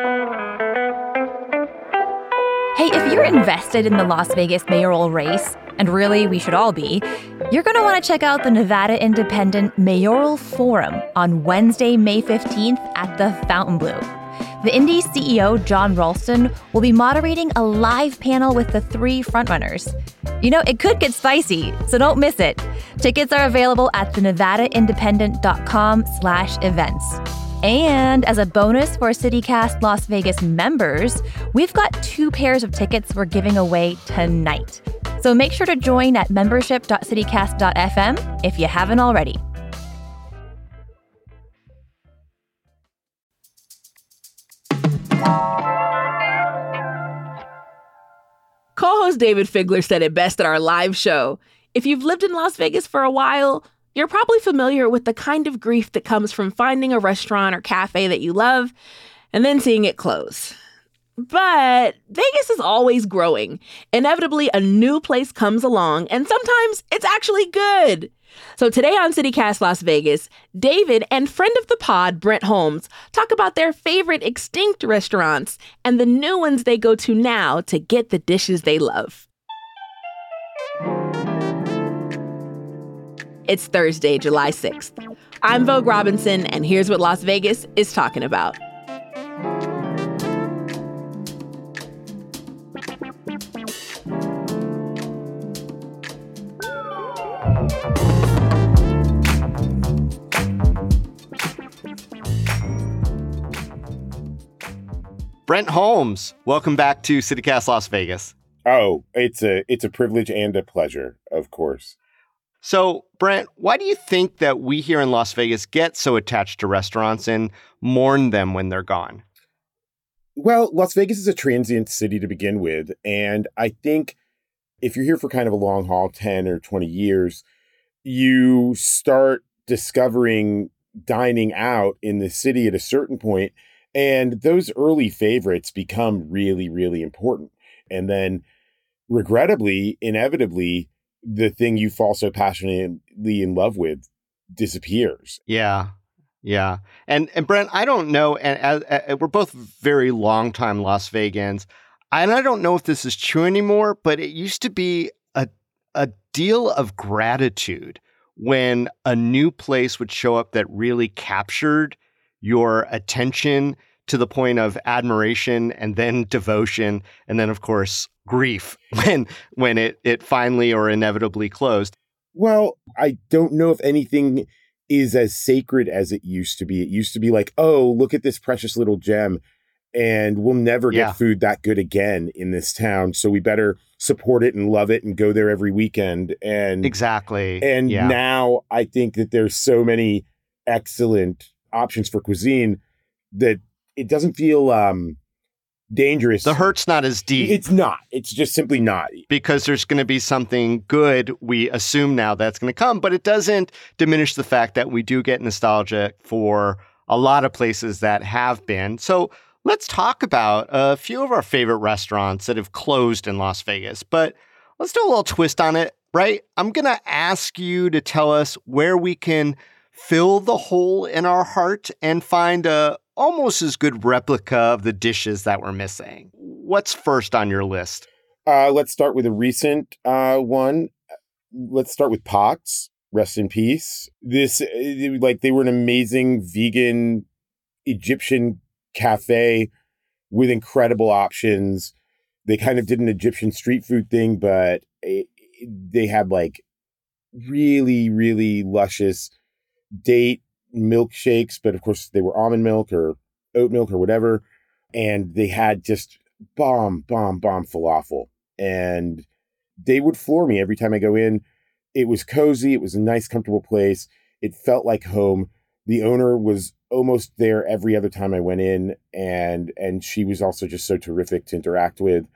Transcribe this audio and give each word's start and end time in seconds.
Hey, 0.00 0.06
if 2.92 3.12
you're 3.12 3.24
invested 3.24 3.86
in 3.86 3.96
the 3.96 4.02
Las 4.02 4.34
Vegas 4.34 4.64
mayoral 4.68 5.12
race, 5.12 5.56
and 5.78 5.88
really 5.88 6.26
we 6.26 6.40
should 6.40 6.54
all 6.54 6.72
be, 6.72 7.00
you're 7.52 7.62
going 7.62 7.76
to 7.76 7.82
want 7.82 8.02
to 8.02 8.06
check 8.06 8.24
out 8.24 8.42
the 8.42 8.50
Nevada 8.50 9.00
Independent 9.00 9.78
Mayoral 9.78 10.36
Forum 10.36 11.00
on 11.14 11.44
Wednesday, 11.44 11.96
May 11.96 12.20
15th 12.20 12.80
at 12.96 13.16
the 13.18 13.30
Fontainebleau. 13.46 14.00
The 14.64 14.74
Indy 14.74 15.00
CEO, 15.00 15.64
Jon 15.64 15.94
Ralston, 15.94 16.50
will 16.72 16.80
be 16.80 16.90
moderating 16.90 17.52
a 17.54 17.62
live 17.62 18.18
panel 18.18 18.52
with 18.52 18.72
the 18.72 18.80
three 18.80 19.22
frontrunners. 19.22 19.94
You 20.42 20.50
know, 20.50 20.62
it 20.66 20.80
could 20.80 20.98
get 20.98 21.14
spicy, 21.14 21.72
so 21.86 21.98
don't 21.98 22.18
miss 22.18 22.40
it. 22.40 22.60
Tickets 22.98 23.32
are 23.32 23.46
available 23.46 23.90
at 23.94 24.12
thenevadaindependent.com 24.12 26.04
slash 26.20 26.58
events. 26.62 27.43
And 27.62 28.24
as 28.24 28.38
a 28.38 28.46
bonus 28.46 28.96
for 28.96 29.10
CityCast 29.10 29.82
Las 29.82 30.06
Vegas 30.06 30.40
members, 30.42 31.22
we've 31.52 31.72
got 31.72 31.92
two 32.02 32.30
pairs 32.30 32.62
of 32.62 32.72
tickets 32.72 33.14
we're 33.14 33.24
giving 33.24 33.56
away 33.56 33.96
tonight. 34.06 34.80
So 35.22 35.34
make 35.34 35.52
sure 35.52 35.66
to 35.66 35.76
join 35.76 36.16
at 36.16 36.28
membership.citycast.fm 36.28 38.44
if 38.44 38.58
you 38.58 38.66
haven't 38.66 39.00
already. 39.00 39.36
Co 48.76 49.02
host 49.02 49.18
Dayvid 49.18 49.48
Figler 49.48 49.82
said 49.82 50.02
it 50.02 50.12
best 50.12 50.40
at 50.40 50.46
our 50.46 50.60
live 50.60 50.94
show. 50.94 51.38
If 51.72 51.86
you've 51.86 52.04
lived 52.04 52.22
in 52.22 52.34
Las 52.34 52.56
Vegas 52.56 52.86
for 52.86 53.02
a 53.02 53.10
while, 53.10 53.64
you're 53.94 54.08
probably 54.08 54.40
familiar 54.40 54.88
with 54.88 55.04
the 55.04 55.14
kind 55.14 55.46
of 55.46 55.60
grief 55.60 55.92
that 55.92 56.04
comes 56.04 56.32
from 56.32 56.50
finding 56.50 56.92
a 56.92 56.98
restaurant 56.98 57.54
or 57.54 57.60
cafe 57.60 58.08
that 58.08 58.20
you 58.20 58.32
love 58.32 58.72
and 59.32 59.44
then 59.44 59.60
seeing 59.60 59.84
it 59.84 59.96
close. 59.96 60.54
But 61.16 61.94
Vegas 62.10 62.50
is 62.50 62.58
always 62.58 63.06
growing. 63.06 63.60
Inevitably, 63.92 64.50
a 64.52 64.58
new 64.58 65.00
place 65.00 65.30
comes 65.30 65.62
along, 65.62 66.08
and 66.08 66.26
sometimes 66.26 66.82
it's 66.90 67.04
actually 67.04 67.46
good. 67.50 68.10
So 68.56 68.68
today 68.68 68.90
on 68.96 69.12
CityCast 69.12 69.60
Las 69.60 69.80
Vegas, 69.80 70.28
Dayvid 70.58 71.04
and 71.12 71.30
friend 71.30 71.54
of 71.60 71.68
the 71.68 71.76
pod, 71.76 72.18
Brent 72.18 72.42
Holmes, 72.42 72.88
talk 73.12 73.30
about 73.30 73.54
their 73.54 73.72
favorite 73.72 74.24
extinct 74.24 74.82
restaurants 74.82 75.56
and 75.84 76.00
the 76.00 76.06
new 76.06 76.36
ones 76.36 76.64
they 76.64 76.76
go 76.78 76.96
to 76.96 77.14
now 77.14 77.60
to 77.60 77.78
get 77.78 78.10
the 78.10 78.18
dishes 78.18 78.62
they 78.62 78.80
love. 78.80 79.28
It's 83.46 83.66
Thursday, 83.66 84.16
July 84.16 84.50
6th. 84.50 85.16
I'm 85.42 85.66
Vogue 85.66 85.86
Robinson, 85.86 86.46
and 86.46 86.64
here's 86.64 86.88
what 86.88 86.98
Las 86.98 87.22
Vegas 87.22 87.66
is 87.76 87.92
talking 87.92 88.22
about. 88.22 88.56
Brent 105.44 105.68
Holmes, 105.68 106.34
welcome 106.46 106.76
back 106.76 107.02
to 107.02 107.18
CityCast 107.18 107.68
Las 107.68 107.88
Vegas. 107.88 108.34
Oh, 108.64 109.04
it's 109.12 109.42
a 109.42 109.62
it's 109.68 109.84
a 109.84 109.90
privilege 109.90 110.30
and 110.30 110.56
a 110.56 110.62
pleasure, 110.62 111.18
of 111.30 111.50
course. 111.50 111.98
So, 112.66 113.04
Brent, 113.18 113.50
why 113.56 113.76
do 113.76 113.84
you 113.84 113.94
think 113.94 114.38
that 114.38 114.58
we 114.58 114.80
here 114.80 115.02
in 115.02 115.10
Las 115.10 115.34
Vegas 115.34 115.66
get 115.66 115.98
so 115.98 116.16
attached 116.16 116.60
to 116.60 116.66
restaurants 116.66 117.28
and 117.28 117.50
mourn 117.82 118.30
them 118.30 118.54
when 118.54 118.70
they're 118.70 118.82
gone? 118.82 119.22
Well, 120.34 120.70
Las 120.72 120.94
Vegas 120.94 121.18
is 121.18 121.28
a 121.28 121.34
transient 121.34 121.90
city 121.90 122.18
to 122.18 122.26
begin 122.26 122.60
with, 122.60 122.90
and 123.04 123.46
I 123.58 123.68
think 123.68 124.16
if 124.80 124.96
you're 124.96 125.04
here 125.04 125.18
for 125.18 125.28
kind 125.28 125.46
of 125.46 125.52
a 125.52 125.56
long 125.56 125.88
haul, 125.88 126.08
10 126.08 126.48
or 126.48 126.58
20 126.58 126.86
years, 126.86 127.44
you 128.02 128.74
start 128.74 129.44
discovering 129.66 130.70
dining 131.04 131.52
out 131.52 131.98
in 132.00 132.18
the 132.18 132.30
city 132.30 132.66
at 132.66 132.74
a 132.74 132.80
certain 132.80 133.18
point 133.18 133.52
and 133.94 134.40
those 134.40 134.72
early 134.74 135.10
favorites 135.10 135.70
become 135.70 136.30
really, 136.30 136.70
really 136.70 137.02
important. 137.02 137.52
And 137.90 138.08
then, 138.08 138.42
regrettably, 139.10 139.98
inevitably, 140.00 140.88
the 141.24 141.50
thing 141.50 141.76
you 141.76 141.90
fall 141.90 142.14
so 142.14 142.30
passionately 142.30 143.42
in 143.42 143.54
love 143.54 143.76
with 143.76 144.08
disappears. 144.52 145.40
Yeah. 145.46 145.88
Yeah. 146.42 146.78
And 147.06 147.30
and 147.34 147.46
Brent, 147.46 147.70
I 147.72 147.84
don't 147.84 148.10
know 148.10 148.36
and 148.36 148.58
as, 148.58 148.82
as, 148.82 149.18
we're 149.18 149.28
both 149.28 149.52
very 149.52 150.10
long-time 150.10 150.82
Las 150.82 151.08
Vegans. 151.08 151.66
And 152.12 152.30
I 152.32 152.42
don't 152.42 152.62
know 152.62 152.76
if 152.76 152.84
this 152.84 153.04
is 153.04 153.16
true 153.16 153.44
anymore, 153.44 153.98
but 154.02 154.20
it 154.20 154.30
used 154.30 154.62
to 154.62 154.70
be 154.70 155.10
a 155.34 155.48
a 155.94 156.10
deal 156.32 156.70
of 156.70 156.96
gratitude 156.96 157.98
when 158.36 158.88
a 159.04 159.16
new 159.16 159.50
place 159.50 159.98
would 159.98 160.12
show 160.12 160.36
up 160.36 160.52
that 160.52 160.68
really 160.68 161.08
captured 161.08 161.96
your 162.40 162.86
attention 162.90 163.76
to 164.06 164.18
the 164.18 164.26
point 164.26 164.58
of 164.58 164.76
admiration 164.84 165.72
and 165.72 165.96
then 165.96 166.26
devotion 166.28 167.02
and 167.26 167.40
then 167.40 167.48
of 167.48 167.60
course 167.62 168.08
grief 168.26 168.76
when 169.04 169.26
when 169.52 169.78
it 169.78 170.00
it 170.04 170.22
finally 170.22 170.72
or 170.72 170.88
inevitably 170.88 171.48
closed 171.48 171.96
well 172.34 172.78
i 172.96 173.18
don't 173.30 173.52
know 173.52 173.70
if 173.70 173.80
anything 173.82 174.46
is 174.88 175.14
as 175.14 175.34
sacred 175.34 175.88
as 175.88 176.12
it 176.12 176.24
used 176.24 176.58
to 176.58 176.64
be 176.64 176.82
it 176.82 176.88
used 176.88 177.12
to 177.12 177.20
be 177.20 177.30
like 177.30 177.52
oh 177.58 177.90
look 177.90 178.14
at 178.14 178.22
this 178.22 178.38
precious 178.38 178.76
little 178.76 178.96
gem 178.96 179.40
and 179.94 180.38
we'll 180.38 180.54
never 180.54 180.90
get 180.90 180.98
yeah. 180.98 181.12
food 181.12 181.40
that 181.40 181.62
good 181.62 181.78
again 181.78 182.30
in 182.34 182.50
this 182.50 182.72
town 182.72 183.14
so 183.14 183.30
we 183.30 183.40
better 183.40 183.78
support 183.98 184.42
it 184.42 184.54
and 184.54 184.70
love 184.70 184.90
it 184.90 185.04
and 185.04 185.16
go 185.16 185.32
there 185.32 185.48
every 185.48 185.70
weekend 185.70 186.34
and 186.42 186.84
exactly 186.84 187.62
and 187.62 187.90
yeah. 187.90 188.06
now 188.06 188.62
i 188.70 188.84
think 188.84 189.14
that 189.14 189.30
there's 189.30 189.56
so 189.56 189.84
many 189.84 190.24
excellent 190.66 191.50
options 191.72 192.08
for 192.08 192.20
cuisine 192.20 192.80
that 193.32 193.60
it 193.96 194.08
doesn't 194.08 194.34
feel 194.34 194.70
um 194.70 195.16
dangerous. 195.92 196.44
The 196.44 196.54
hurt's 196.54 196.86
not 196.86 197.04
as 197.04 197.22
deep. 197.22 197.50
It's 197.50 197.70
not. 197.70 197.98
It's 198.10 198.32
just 198.32 198.54
simply 198.54 198.80
not. 198.80 199.10
Because 199.28 199.64
there's 199.64 199.84
going 199.84 199.98
to 199.98 200.04
be 200.04 200.18
something 200.18 200.84
good 200.88 201.30
we 201.40 201.70
assume 201.70 202.16
now 202.16 202.34
that's 202.34 202.58
going 202.58 202.72
to 202.72 202.78
come, 202.78 203.00
but 203.00 203.12
it 203.12 203.22
doesn't 203.22 203.72
diminish 203.96 204.34
the 204.34 204.44
fact 204.44 204.74
that 204.74 204.90
we 204.90 205.02
do 205.02 205.22
get 205.22 205.40
nostalgia 205.40 206.12
for 206.22 206.78
a 207.08 207.18
lot 207.18 207.44
of 207.44 207.52
places 207.52 208.00
that 208.00 208.22
have 208.22 208.64
been. 208.66 208.98
So 208.98 209.30
let's 209.64 209.86
talk 209.86 210.22
about 210.22 210.68
a 210.70 210.96
few 210.96 211.22
of 211.22 211.30
our 211.30 211.42
favorite 211.42 211.76
restaurants 211.76 212.46
that 212.46 212.56
have 212.56 212.72
closed 212.72 213.26
in 213.26 213.38
Las 213.38 213.62
Vegas, 213.62 214.02
but 214.02 214.34
let's 214.78 214.92
do 214.92 215.00
a 215.04 215.08
little 215.08 215.24
twist 215.24 215.60
on 215.60 215.76
it, 215.76 215.94
right? 216.12 216.42
I'm 216.56 216.70
going 216.72 216.86
to 216.86 217.00
ask 217.06 217.58
you 217.58 217.90
to 217.90 218.00
tell 218.00 218.32
us 218.32 218.54
where 218.64 218.96
we 218.96 219.14
can 219.14 219.56
fill 219.92 220.40
the 220.40 220.56
hole 220.56 221.04
in 221.04 221.24
our 221.24 221.44
heart 221.44 221.90
and 222.02 222.24
find 222.24 222.66
a 222.66 222.98
almost 223.16 223.62
as 223.62 223.76
good 223.76 224.04
replica 224.04 224.56
of 224.56 224.82
the 224.82 224.92
dishes 224.92 225.44
that 225.44 225.60
we're 225.60 225.72
missing. 225.72 226.30
What's 226.32 226.94
first 226.94 227.34
on 227.34 227.50
your 227.50 227.64
list? 227.64 228.08
Uh, 228.46 228.70
let's 228.70 228.92
start 228.92 229.14
with 229.14 229.26
a 229.26 229.32
recent 229.32 229.96
uh, 230.04 230.36
one. 230.38 230.88
Let's 231.52 231.92
start 231.92 232.10
with 232.10 232.24
Pots. 232.24 232.90
Rest 233.12 233.38
in 233.38 233.48
peace. 233.48 234.08
This, 234.20 234.60
uh, 234.60 235.18
like, 235.20 235.40
they 235.40 235.52
were 235.52 235.62
an 235.62 235.68
amazing 235.68 236.42
vegan 236.44 237.26
Egyptian 237.86 238.60
cafe 238.94 239.70
with 240.30 240.50
incredible 240.50 241.10
options. 241.10 241.94
They 242.46 242.56
kind 242.56 242.78
of 242.78 242.86
did 242.86 242.98
an 242.98 243.08
Egyptian 243.08 243.52
street 243.52 243.84
food 243.84 244.10
thing, 244.10 244.38
but 244.38 244.82
it, 245.00 245.28
they 245.68 246.06
had 246.06 246.30
like 246.30 246.62
really, 247.32 248.10
really 248.10 248.62
luscious 248.62 249.30
date 250.02 250.42
milkshakes, 250.74 251.60
but 251.62 251.74
of 251.74 251.82
course 251.82 252.08
they 252.08 252.20
were 252.20 252.36
almond 252.36 252.64
milk 252.64 252.92
or 252.92 253.16
oat 253.54 253.70
milk 253.70 253.90
or 253.90 253.98
whatever. 253.98 254.42
And 254.92 255.34
they 255.34 255.48
had 255.48 255.82
just 255.82 256.18
bomb, 256.56 257.00
bomb, 257.00 257.38
bomb 257.38 257.64
falafel. 257.64 258.26
And 258.58 259.26
they 259.82 260.00
would 260.00 260.16
floor 260.16 260.46
me 260.46 260.60
every 260.60 260.76
time 260.76 260.94
I 260.94 260.98
go 260.98 261.16
in. 261.16 261.42
It 261.94 262.08
was 262.08 262.24
cozy. 262.24 262.74
It 262.74 262.80
was 262.80 262.94
a 262.94 263.00
nice, 263.00 263.28
comfortable 263.28 263.62
place. 263.62 264.08
It 264.40 264.54
felt 264.54 264.84
like 264.86 265.04
home. 265.04 265.50
The 265.86 266.02
owner 266.02 266.36
was 266.36 266.72
almost 266.90 267.32
there 267.38 267.66
every 267.66 267.94
other 267.96 268.08
time 268.08 268.32
I 268.32 268.40
went 268.40 268.60
in, 268.60 268.96
and 269.12 269.72
and 269.76 270.02
she 270.02 270.24
was 270.24 270.40
also 270.40 270.66
just 270.66 270.86
so 270.86 270.96
terrific 270.96 271.46
to 271.46 271.56
interact 271.56 272.00
with. 272.00 272.26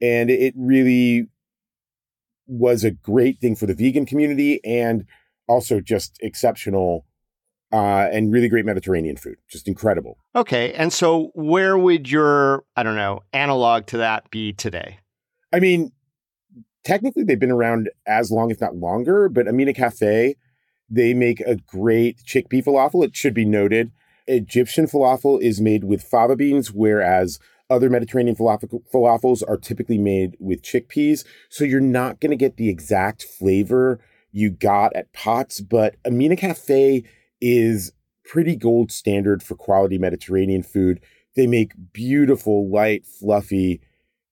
And 0.00 0.30
it 0.30 0.54
really 0.56 1.28
was 2.46 2.84
a 2.84 2.90
great 2.90 3.40
thing 3.40 3.56
for 3.56 3.66
the 3.66 3.74
vegan 3.74 4.06
community 4.06 4.60
and 4.64 5.06
also 5.48 5.80
just 5.80 6.18
exceptional 6.20 7.06
uh, 7.74 8.08
and 8.12 8.32
really 8.32 8.48
great 8.48 8.64
Mediterranean 8.64 9.16
food. 9.16 9.36
Just 9.50 9.66
incredible. 9.66 10.16
Okay. 10.36 10.72
And 10.74 10.92
so, 10.92 11.32
where 11.34 11.76
would 11.76 12.08
your, 12.08 12.64
I 12.76 12.84
don't 12.84 12.94
know, 12.94 13.22
analog 13.32 13.86
to 13.86 13.96
that 13.96 14.30
be 14.30 14.52
today? 14.52 15.00
I 15.52 15.58
mean, 15.58 15.90
technically, 16.84 17.24
they've 17.24 17.38
been 17.38 17.50
around 17.50 17.90
as 18.06 18.30
long, 18.30 18.52
if 18.52 18.60
not 18.60 18.76
longer, 18.76 19.28
but 19.28 19.48
Amina 19.48 19.74
Cafe, 19.74 20.36
they 20.88 21.14
make 21.14 21.40
a 21.40 21.56
great 21.56 22.18
chickpea 22.24 22.64
falafel. 22.64 23.04
It 23.04 23.16
should 23.16 23.34
be 23.34 23.44
noted. 23.44 23.90
Egyptian 24.28 24.86
falafel 24.86 25.42
is 25.42 25.60
made 25.60 25.82
with 25.82 26.00
fava 26.00 26.36
beans, 26.36 26.70
whereas 26.72 27.40
other 27.68 27.90
Mediterranean 27.90 28.36
falafel, 28.36 28.82
falafels 28.92 29.42
are 29.48 29.56
typically 29.56 29.98
made 29.98 30.36
with 30.38 30.62
chickpeas. 30.62 31.24
So 31.50 31.64
you're 31.64 31.80
not 31.80 32.20
going 32.20 32.30
to 32.30 32.36
get 32.36 32.56
the 32.56 32.68
exact 32.68 33.24
flavor 33.24 33.98
you 34.30 34.50
got 34.50 34.94
at 34.94 35.12
Pots, 35.12 35.60
but 35.60 35.96
Amina 36.06 36.36
Cafe 36.36 37.02
is 37.44 37.92
pretty 38.24 38.56
gold 38.56 38.90
standard 38.90 39.42
for 39.42 39.54
quality 39.54 39.98
Mediterranean 39.98 40.62
food. 40.62 41.00
They 41.36 41.46
make 41.46 41.72
beautiful, 41.92 42.70
light, 42.70 43.04
fluffy, 43.04 43.82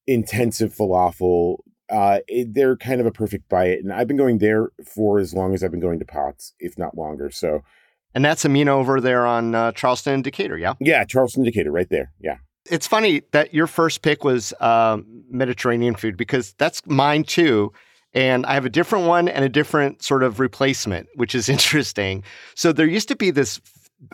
intensive 0.06 0.74
falafel. 0.74 1.58
Uh, 1.90 2.20
it, 2.26 2.54
they're 2.54 2.76
kind 2.76 3.02
of 3.02 3.06
a 3.06 3.10
perfect 3.10 3.50
bite, 3.50 3.80
and 3.80 3.92
I've 3.92 4.08
been 4.08 4.16
going 4.16 4.38
there 4.38 4.70
for 4.82 5.18
as 5.18 5.34
long 5.34 5.52
as 5.52 5.62
I've 5.62 5.70
been 5.70 5.80
going 5.80 5.98
to 5.98 6.06
Pots, 6.06 6.54
if 6.58 6.78
not 6.78 6.96
longer. 6.96 7.30
So, 7.30 7.60
and 8.14 8.24
that's 8.24 8.46
Amina 8.46 8.74
over 8.74 8.98
there 8.98 9.26
on 9.26 9.54
uh, 9.54 9.72
Charleston 9.72 10.14
and 10.14 10.24
Decatur, 10.24 10.56
yeah. 10.56 10.72
Yeah, 10.80 11.04
Charleston 11.04 11.44
Decatur, 11.44 11.70
right 11.70 11.90
there. 11.90 12.12
Yeah. 12.18 12.38
It's 12.70 12.86
funny 12.86 13.22
that 13.32 13.52
your 13.52 13.66
first 13.66 14.00
pick 14.00 14.24
was 14.24 14.54
um, 14.60 15.04
Mediterranean 15.28 15.96
food 15.96 16.16
because 16.16 16.54
that's 16.54 16.80
mine 16.86 17.24
too. 17.24 17.72
And 18.14 18.44
I 18.46 18.54
have 18.54 18.66
a 18.66 18.70
different 18.70 19.06
one 19.06 19.28
and 19.28 19.44
a 19.44 19.48
different 19.48 20.02
sort 20.02 20.22
of 20.22 20.38
replacement, 20.40 21.08
which 21.14 21.34
is 21.34 21.48
interesting. 21.48 22.24
So 22.54 22.72
there 22.72 22.86
used 22.86 23.08
to 23.08 23.16
be 23.16 23.30
this 23.30 23.60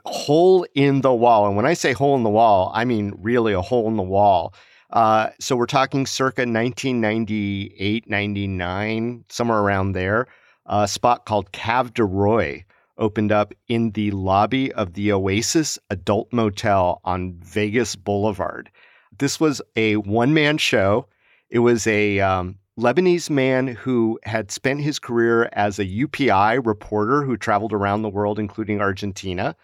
hole 0.04 0.66
in 0.74 1.00
the 1.00 1.14
wall. 1.14 1.46
And 1.46 1.56
when 1.56 1.66
I 1.66 1.74
say 1.74 1.92
hole 1.92 2.14
in 2.16 2.22
the 2.22 2.30
wall, 2.30 2.70
I 2.74 2.84
mean 2.84 3.14
really 3.18 3.52
a 3.52 3.62
hole 3.62 3.88
in 3.88 3.96
the 3.96 4.02
wall. 4.02 4.54
Uh, 4.90 5.30
so 5.38 5.54
we're 5.54 5.66
talking 5.66 6.06
circa 6.06 6.42
1998, 6.42 8.08
99, 8.08 9.24
somewhere 9.28 9.58
around 9.58 9.92
there. 9.92 10.26
A 10.66 10.88
spot 10.88 11.26
called 11.26 11.52
Cave 11.52 11.94
de 11.94 12.04
Roy 12.04 12.64
opened 12.98 13.32
up 13.32 13.54
in 13.68 13.90
the 13.92 14.10
lobby 14.10 14.72
of 14.72 14.94
the 14.94 15.12
Oasis 15.12 15.78
Adult 15.90 16.32
Motel 16.32 17.00
on 17.04 17.34
Vegas 17.42 17.96
Boulevard. 17.96 18.70
This 19.18 19.38
was 19.40 19.62
a 19.76 19.96
one 19.96 20.34
man 20.34 20.58
show. 20.58 21.06
It 21.50 21.60
was 21.60 21.86
a 21.86 22.20
um, 22.20 22.58
Lebanese 22.78 23.28
man 23.28 23.66
who 23.66 24.20
had 24.22 24.52
spent 24.52 24.80
his 24.80 24.98
career 25.00 25.48
as 25.52 25.78
a 25.78 25.84
UPI 25.84 26.64
reporter 26.64 27.24
who 27.24 27.36
traveled 27.36 27.72
around 27.72 28.02
the 28.02 28.08
world, 28.08 28.38
including 28.38 28.80
Argentina 28.80 29.56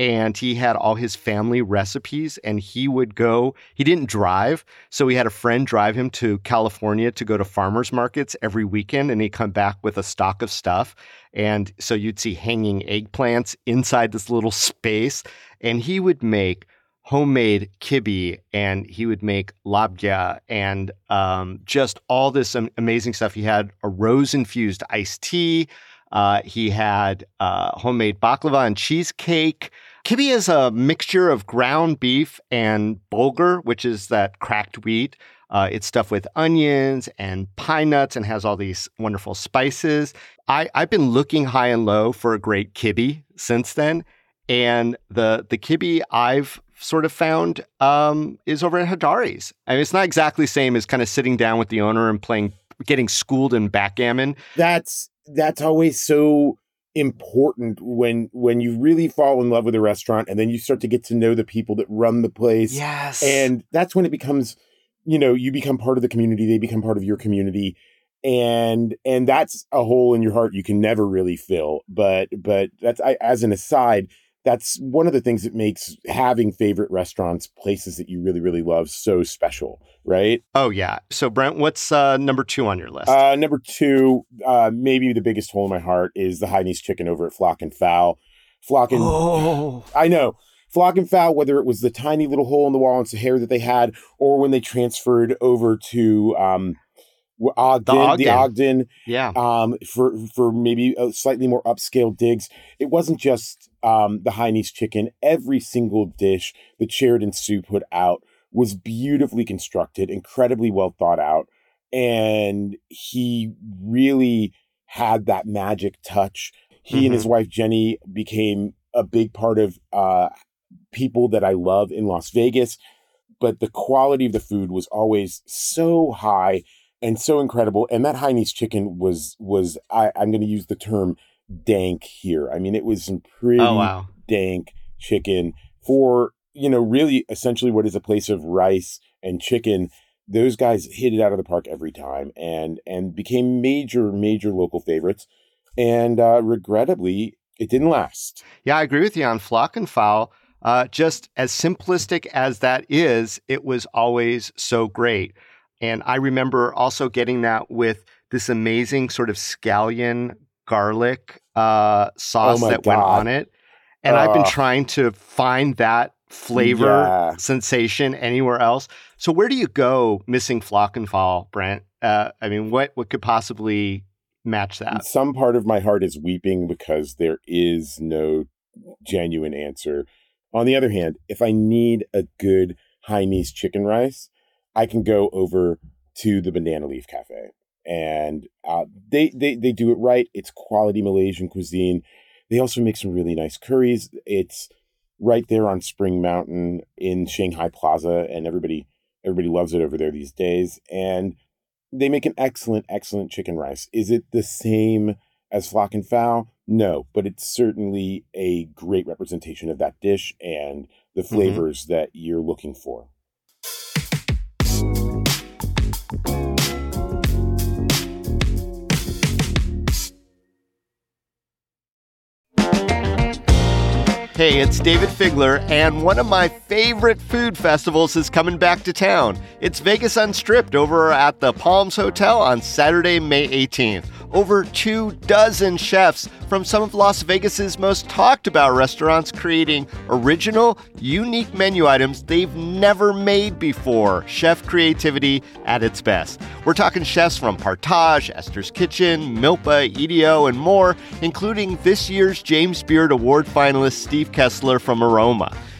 and 0.00 0.38
he 0.38 0.54
had 0.54 0.76
all 0.76 0.94
his 0.94 1.14
family 1.14 1.60
recipes 1.60 2.38
and 2.38 2.58
he 2.58 2.88
would 2.88 3.14
go 3.14 3.54
he 3.74 3.84
didn't 3.84 4.08
drive 4.08 4.64
so 4.88 5.06
he 5.06 5.14
had 5.14 5.26
a 5.26 5.30
friend 5.30 5.66
drive 5.66 5.94
him 5.94 6.08
to 6.08 6.38
california 6.38 7.12
to 7.12 7.24
go 7.24 7.36
to 7.36 7.44
farmers 7.44 7.92
markets 7.92 8.34
every 8.40 8.64
weekend 8.64 9.10
and 9.10 9.20
he'd 9.20 9.30
come 9.30 9.50
back 9.50 9.76
with 9.82 9.98
a 9.98 10.02
stock 10.02 10.40
of 10.40 10.50
stuff. 10.50 10.96
And 11.34 11.72
so 11.78 11.94
you'd 11.94 12.18
see 12.18 12.34
hanging 12.34 12.80
eggplants 12.80 13.54
inside 13.66 14.12
this 14.12 14.30
little 14.30 14.50
space 14.50 15.22
and 15.60 15.80
he 15.80 16.00
would 16.00 16.22
make 16.22 16.66
homemade 17.10 17.68
kibbeh 17.80 18.38
and 18.52 18.88
he 18.88 19.04
would 19.04 19.20
make 19.20 19.52
labja 19.66 20.38
and 20.48 20.92
um, 21.08 21.58
just 21.64 21.98
all 22.06 22.30
this 22.30 22.54
amazing 22.78 23.12
stuff 23.12 23.34
he 23.34 23.42
had 23.42 23.72
a 23.82 23.88
rose 23.88 24.32
infused 24.32 24.84
iced 24.90 25.20
tea 25.20 25.66
uh, 26.12 26.40
he 26.44 26.70
had 26.70 27.24
uh, 27.40 27.76
homemade 27.76 28.20
baklava 28.20 28.64
and 28.64 28.76
cheesecake 28.76 29.72
Kibbeh 30.04 30.32
is 30.32 30.48
a 30.48 30.70
mixture 30.70 31.28
of 31.28 31.46
ground 31.46 32.00
beef 32.00 32.40
and 32.50 32.98
bulgur, 33.12 33.62
which 33.64 33.84
is 33.84 34.08
that 34.08 34.38
cracked 34.38 34.84
wheat. 34.84 35.14
Uh, 35.50 35.68
it's 35.70 35.86
stuffed 35.86 36.10
with 36.10 36.26
onions 36.36 37.08
and 37.18 37.54
pine 37.56 37.90
nuts 37.90 38.16
and 38.16 38.24
has 38.24 38.44
all 38.44 38.56
these 38.56 38.88
wonderful 38.98 39.34
spices. 39.34 40.14
I, 40.48 40.70
I've 40.74 40.90
been 40.90 41.10
looking 41.10 41.44
high 41.44 41.68
and 41.68 41.84
low 41.84 42.12
for 42.12 42.34
a 42.34 42.38
great 42.38 42.74
kibbeh 42.74 43.22
since 43.36 43.74
then. 43.74 44.04
And 44.48 44.96
the 45.10 45.46
the 45.48 45.58
kibbeh 45.58 46.02
I've 46.10 46.60
sort 46.80 47.04
of 47.04 47.12
found 47.12 47.64
um, 47.80 48.38
is 48.46 48.62
over 48.62 48.78
at 48.78 48.88
Hadari's. 48.88 49.52
I 49.66 49.72
mean, 49.72 49.80
it's 49.80 49.92
not 49.92 50.04
exactly 50.04 50.44
the 50.44 50.48
same 50.48 50.74
as 50.76 50.86
kind 50.86 51.02
of 51.02 51.08
sitting 51.08 51.36
down 51.36 51.58
with 51.58 51.68
the 51.68 51.80
owner 51.80 52.08
and 52.08 52.20
playing, 52.20 52.54
getting 52.86 53.08
schooled 53.08 53.54
in 53.54 53.68
backgammon. 53.68 54.36
That's 54.56 55.10
that's 55.26 55.60
always 55.60 56.00
so 56.00 56.58
important 56.94 57.78
when 57.80 58.28
when 58.32 58.60
you 58.60 58.76
really 58.76 59.08
fall 59.08 59.40
in 59.40 59.50
love 59.50 59.64
with 59.64 59.74
a 59.74 59.80
restaurant 59.80 60.28
and 60.28 60.38
then 60.38 60.48
you 60.48 60.58
start 60.58 60.80
to 60.80 60.88
get 60.88 61.04
to 61.04 61.14
know 61.14 61.34
the 61.34 61.44
people 61.44 61.76
that 61.76 61.86
run 61.88 62.22
the 62.22 62.30
place. 62.30 62.72
Yes. 62.72 63.22
And 63.22 63.62
that's 63.70 63.94
when 63.94 64.04
it 64.04 64.10
becomes, 64.10 64.56
you 65.04 65.18
know, 65.18 65.34
you 65.34 65.52
become 65.52 65.78
part 65.78 65.98
of 65.98 66.02
the 66.02 66.08
community, 66.08 66.46
they 66.46 66.58
become 66.58 66.82
part 66.82 66.96
of 66.96 67.04
your 67.04 67.16
community. 67.16 67.76
And 68.24 68.96
and 69.04 69.26
that's 69.26 69.66
a 69.72 69.84
hole 69.84 70.14
in 70.14 70.22
your 70.22 70.32
heart 70.32 70.52
you 70.52 70.62
can 70.62 70.80
never 70.80 71.06
really 71.06 71.36
fill. 71.36 71.80
But 71.88 72.28
but 72.36 72.70
that's 72.80 73.00
I, 73.00 73.16
as 73.20 73.42
an 73.42 73.52
aside, 73.52 74.08
that's 74.44 74.78
one 74.80 75.06
of 75.06 75.12
the 75.12 75.20
things 75.20 75.42
that 75.42 75.54
makes 75.54 75.94
having 76.06 76.52
favorite 76.52 76.90
restaurants, 76.90 77.46
places 77.46 77.96
that 77.96 78.08
you 78.08 78.22
really, 78.22 78.40
really 78.40 78.62
love, 78.62 78.88
so 78.88 79.22
special, 79.22 79.80
right? 80.04 80.42
Oh, 80.54 80.70
yeah. 80.70 81.00
So, 81.10 81.28
Brent, 81.28 81.56
what's 81.56 81.92
uh, 81.92 82.16
number 82.16 82.44
two 82.44 82.66
on 82.66 82.78
your 82.78 82.90
list? 82.90 83.08
Uh, 83.08 83.36
number 83.36 83.60
two, 83.62 84.24
uh, 84.46 84.70
maybe 84.72 85.12
the 85.12 85.20
biggest 85.20 85.50
hole 85.50 85.64
in 85.64 85.70
my 85.70 85.78
heart 85.78 86.12
is 86.14 86.40
the 86.40 86.46
Hainanese 86.46 86.82
chicken 86.82 87.08
over 87.08 87.26
at 87.26 87.34
Flock 87.34 87.60
and 87.60 87.74
Fowl. 87.74 88.18
Flock 88.62 88.92
and 88.92 89.00
oh. 89.02 89.84
I 89.94 90.08
know. 90.08 90.36
Flock 90.72 90.96
and 90.96 91.08
Fowl, 91.08 91.34
whether 91.34 91.58
it 91.58 91.66
was 91.66 91.80
the 91.80 91.90
tiny 91.90 92.26
little 92.26 92.44
hole 92.44 92.66
in 92.66 92.72
the 92.72 92.78
wall 92.78 93.00
in 93.00 93.06
Sahara 93.06 93.40
that 93.40 93.48
they 93.48 93.58
had, 93.58 93.94
or 94.18 94.38
when 94.38 94.52
they 94.52 94.60
transferred 94.60 95.36
over 95.40 95.76
to 95.90 96.36
um, 96.36 96.76
Ogden, 97.56 97.94
the 97.94 98.00
Ogden, 98.00 98.24
the 98.24 98.30
Ogden 98.30 98.88
yeah, 99.06 99.32
um, 99.34 99.76
for 99.86 100.14
for 100.34 100.52
maybe 100.52 100.94
a 100.98 101.12
slightly 101.12 101.46
more 101.46 101.62
upscale 101.62 102.16
digs. 102.16 102.48
It 102.78 102.90
wasn't 102.90 103.18
just 103.18 103.70
um, 103.82 104.22
the 104.22 104.32
Hainanese 104.32 104.72
chicken. 104.72 105.10
Every 105.22 105.60
single 105.60 106.06
dish 106.06 106.52
that 106.78 106.92
Sheridan 106.92 107.32
Su 107.32 107.62
put 107.62 107.82
out 107.92 108.22
was 108.52 108.74
beautifully 108.74 109.44
constructed, 109.44 110.10
incredibly 110.10 110.70
well 110.70 110.94
thought 110.98 111.18
out, 111.18 111.48
and 111.92 112.76
he 112.88 113.52
really 113.82 114.52
had 114.86 115.26
that 115.26 115.46
magic 115.46 115.96
touch. 116.04 116.52
He 116.82 116.96
mm-hmm. 116.96 117.04
and 117.06 117.14
his 117.14 117.22
mm-hmm. 117.22 117.30
wife 117.30 117.48
Jenny 117.48 117.98
became 118.12 118.74
a 118.94 119.04
big 119.04 119.32
part 119.32 119.58
of 119.58 119.78
uh, 119.92 120.28
people 120.92 121.28
that 121.28 121.44
I 121.44 121.52
love 121.52 121.90
in 121.90 122.06
Las 122.06 122.30
Vegas. 122.30 122.76
But 123.40 123.60
the 123.60 123.70
quality 123.70 124.26
of 124.26 124.32
the 124.32 124.40
food 124.40 124.70
was 124.70 124.86
always 124.88 125.42
so 125.46 126.12
high 126.12 126.62
and 127.02 127.20
so 127.20 127.40
incredible. 127.40 127.88
And 127.90 128.04
that 128.04 128.16
Hainanese 128.16 128.54
chicken 128.54 128.98
was 128.98 129.36
was 129.38 129.78
I, 129.90 130.12
I'm 130.16 130.30
going 130.30 130.40
to 130.40 130.46
use 130.46 130.66
the 130.66 130.76
term 130.76 131.16
dank 131.64 132.04
here. 132.04 132.50
I 132.50 132.58
mean, 132.58 132.74
it 132.74 132.84
was 132.84 133.04
some 133.04 133.22
pretty 133.40 133.60
oh, 133.60 133.76
wow. 133.76 134.08
dank 134.28 134.72
chicken 134.98 135.52
for 135.84 136.32
you 136.52 136.68
know 136.68 136.80
really 136.80 137.24
essentially 137.28 137.70
what 137.70 137.86
is 137.86 137.94
a 137.94 138.00
place 138.00 138.28
of 138.28 138.44
rice 138.44 139.00
and 139.22 139.40
chicken. 139.40 139.90
Those 140.28 140.54
guys 140.54 140.86
hit 140.90 141.12
it 141.12 141.20
out 141.20 141.32
of 141.32 141.38
the 141.38 141.44
park 141.44 141.66
every 141.66 141.92
time, 141.92 142.30
and 142.36 142.80
and 142.86 143.14
became 143.14 143.60
major 143.60 144.12
major 144.12 144.50
local 144.50 144.80
favorites. 144.80 145.26
And 145.78 146.20
uh, 146.20 146.42
regrettably, 146.42 147.38
it 147.58 147.70
didn't 147.70 147.88
last. 147.88 148.44
Yeah, 148.64 148.76
I 148.76 148.82
agree 148.82 149.00
with 149.00 149.16
you 149.16 149.24
on 149.24 149.38
Flock 149.38 149.76
and 149.76 149.88
Fowl. 149.88 150.32
Uh, 150.62 150.86
just 150.88 151.30
as 151.36 151.52
simplistic 151.52 152.26
as 152.26 152.58
that 152.58 152.84
is, 152.88 153.40
it 153.48 153.64
was 153.64 153.86
always 153.94 154.52
so 154.56 154.88
great. 154.88 155.32
And 155.80 156.02
I 156.04 156.16
remember 156.16 156.74
also 156.74 157.08
getting 157.08 157.42
that 157.42 157.70
with 157.70 158.04
this 158.30 158.48
amazing 158.48 159.10
sort 159.10 159.30
of 159.30 159.36
scallion 159.36 160.34
garlic 160.66 161.42
uh, 161.56 162.10
sauce 162.16 162.62
oh 162.62 162.70
that 162.70 162.82
God. 162.82 162.90
went 162.90 163.02
on 163.02 163.26
it. 163.26 163.50
And 164.02 164.16
uh, 164.16 164.20
I've 164.20 164.34
been 164.34 164.44
trying 164.44 164.84
to 164.86 165.10
find 165.12 165.76
that 165.76 166.14
flavor 166.28 166.86
yeah. 166.86 167.36
sensation 167.36 168.14
anywhere 168.14 168.60
else. 168.60 168.88
So 169.16 169.32
where 169.32 169.48
do 169.48 169.56
you 169.56 169.66
go 169.66 170.22
missing 170.26 170.60
Flock 170.60 170.96
and 170.96 171.08
Fowl, 171.08 171.48
Brent? 171.52 171.82
Uh, 172.00 172.30
I 172.40 172.48
mean, 172.48 172.70
what 172.70 172.92
what 172.94 173.10
could 173.10 173.20
possibly 173.20 174.04
match 174.44 174.78
that? 174.78 175.04
Some 175.04 175.34
part 175.34 175.56
of 175.56 175.66
my 175.66 175.80
heart 175.80 176.02
is 176.02 176.18
weeping 176.18 176.66
because 176.66 177.16
there 177.16 177.38
is 177.46 177.98
no 178.00 178.44
genuine 179.06 179.54
answer. 179.54 180.06
On 180.54 180.66
the 180.66 180.76
other 180.76 180.90
hand, 180.90 181.16
if 181.28 181.42
I 181.42 181.52
need 181.52 182.06
a 182.14 182.24
good 182.38 182.76
Hainanese 183.08 183.52
chicken 183.52 183.84
rice, 183.84 184.30
I 184.80 184.86
can 184.86 185.02
go 185.02 185.28
over 185.34 185.78
to 186.20 186.40
the 186.40 186.50
Banana 186.50 186.86
Leaf 186.86 187.06
Cafe, 187.06 187.50
and 187.84 188.48
uh, 188.66 188.86
they 189.10 189.30
they 189.34 189.54
they 189.54 189.72
do 189.72 189.92
it 189.92 189.98
right. 189.98 190.26
It's 190.32 190.50
quality 190.50 191.02
Malaysian 191.02 191.48
cuisine. 191.50 192.02
They 192.48 192.58
also 192.58 192.80
make 192.80 192.96
some 192.96 193.12
really 193.12 193.34
nice 193.34 193.58
curries. 193.58 194.08
It's 194.24 194.70
right 195.18 195.44
there 195.48 195.68
on 195.68 195.82
Spring 195.82 196.22
Mountain 196.22 196.80
in 196.96 197.26
Shanghai 197.26 197.68
Plaza, 197.68 198.26
and 198.30 198.46
everybody 198.46 198.86
everybody 199.22 199.48
loves 199.48 199.74
it 199.74 199.82
over 199.82 199.98
there 199.98 200.10
these 200.10 200.32
days. 200.32 200.80
And 200.90 201.36
they 201.92 202.08
make 202.08 202.24
an 202.24 202.34
excellent, 202.38 202.86
excellent 202.88 203.30
chicken 203.30 203.56
rice. 203.56 203.86
Is 203.92 204.10
it 204.10 204.24
the 204.32 204.42
same 204.42 205.16
as 205.52 205.68
Flock 205.68 205.92
and 205.92 206.08
Fowl? 206.08 206.54
No, 206.66 207.06
but 207.12 207.26
it's 207.26 207.46
certainly 207.46 208.24
a 208.34 208.64
great 208.64 209.06
representation 209.06 209.68
of 209.68 209.76
that 209.76 210.00
dish 210.00 210.34
and 210.40 210.88
the 211.14 211.20
mm-hmm. 211.20 211.34
flavors 211.34 211.82
mm-hmm. 211.82 211.92
that 211.92 212.10
you're 212.14 212.40
looking 212.40 212.74
for. 212.74 213.10
Hey, 224.40 224.58
it's 224.58 224.80
Dayvid 224.80 225.08
Figler, 225.08 225.60
and 225.68 226.02
one 226.02 226.18
of 226.18 226.24
my 226.24 226.48
favorite 226.48 227.20
food 227.20 227.58
festivals 227.58 228.16
is 228.16 228.30
coming 228.30 228.56
back 228.56 228.82
to 228.84 228.92
town. 228.94 229.38
It's 229.60 229.80
Vegas 229.80 230.16
Unstripped 230.16 230.74
over 230.74 231.12
at 231.12 231.40
the 231.40 231.52
Palms 231.52 231.94
Hotel 231.94 232.40
on 232.40 232.62
Saturday, 232.62 233.20
May 233.20 233.46
18th. 233.48 234.06
Over 234.32 234.64
two 234.64 235.12
dozen 235.26 235.76
chefs 235.76 236.28
from 236.48 236.64
some 236.64 236.82
of 236.82 236.94
Las 236.94 237.22
Vegas's 237.22 237.78
most 237.78 238.08
talked 238.08 238.46
about 238.46 238.74
restaurants 238.74 239.32
creating 239.32 239.86
original, 240.08 240.78
unique 240.98 241.52
menu 241.52 241.86
items 241.86 242.22
they've 242.22 242.54
never 242.54 243.12
made 243.12 243.58
before. 243.58 244.24
Chef 244.28 244.64
creativity 244.66 245.42
at 245.64 245.82
its 245.82 246.00
best. 246.00 246.40
We're 246.64 246.74
talking 246.74 247.02
chefs 247.02 247.36
from 247.36 247.56
Partage, 247.56 248.30
Esther's 248.34 248.70
Kitchen, 248.70 249.36
Milpa, 249.36 249.96
EDO, 249.98 250.46
and 250.46 250.58
more, 250.58 250.96
including 251.22 251.76
this 251.82 252.08
year's 252.08 252.42
James 252.42 252.82
Beard 252.82 253.12
Award 253.12 253.46
finalist 253.46 253.94
Steve 253.94 254.32
Kessler 254.32 254.78
from 254.78 255.02
Aroma. 255.02 255.56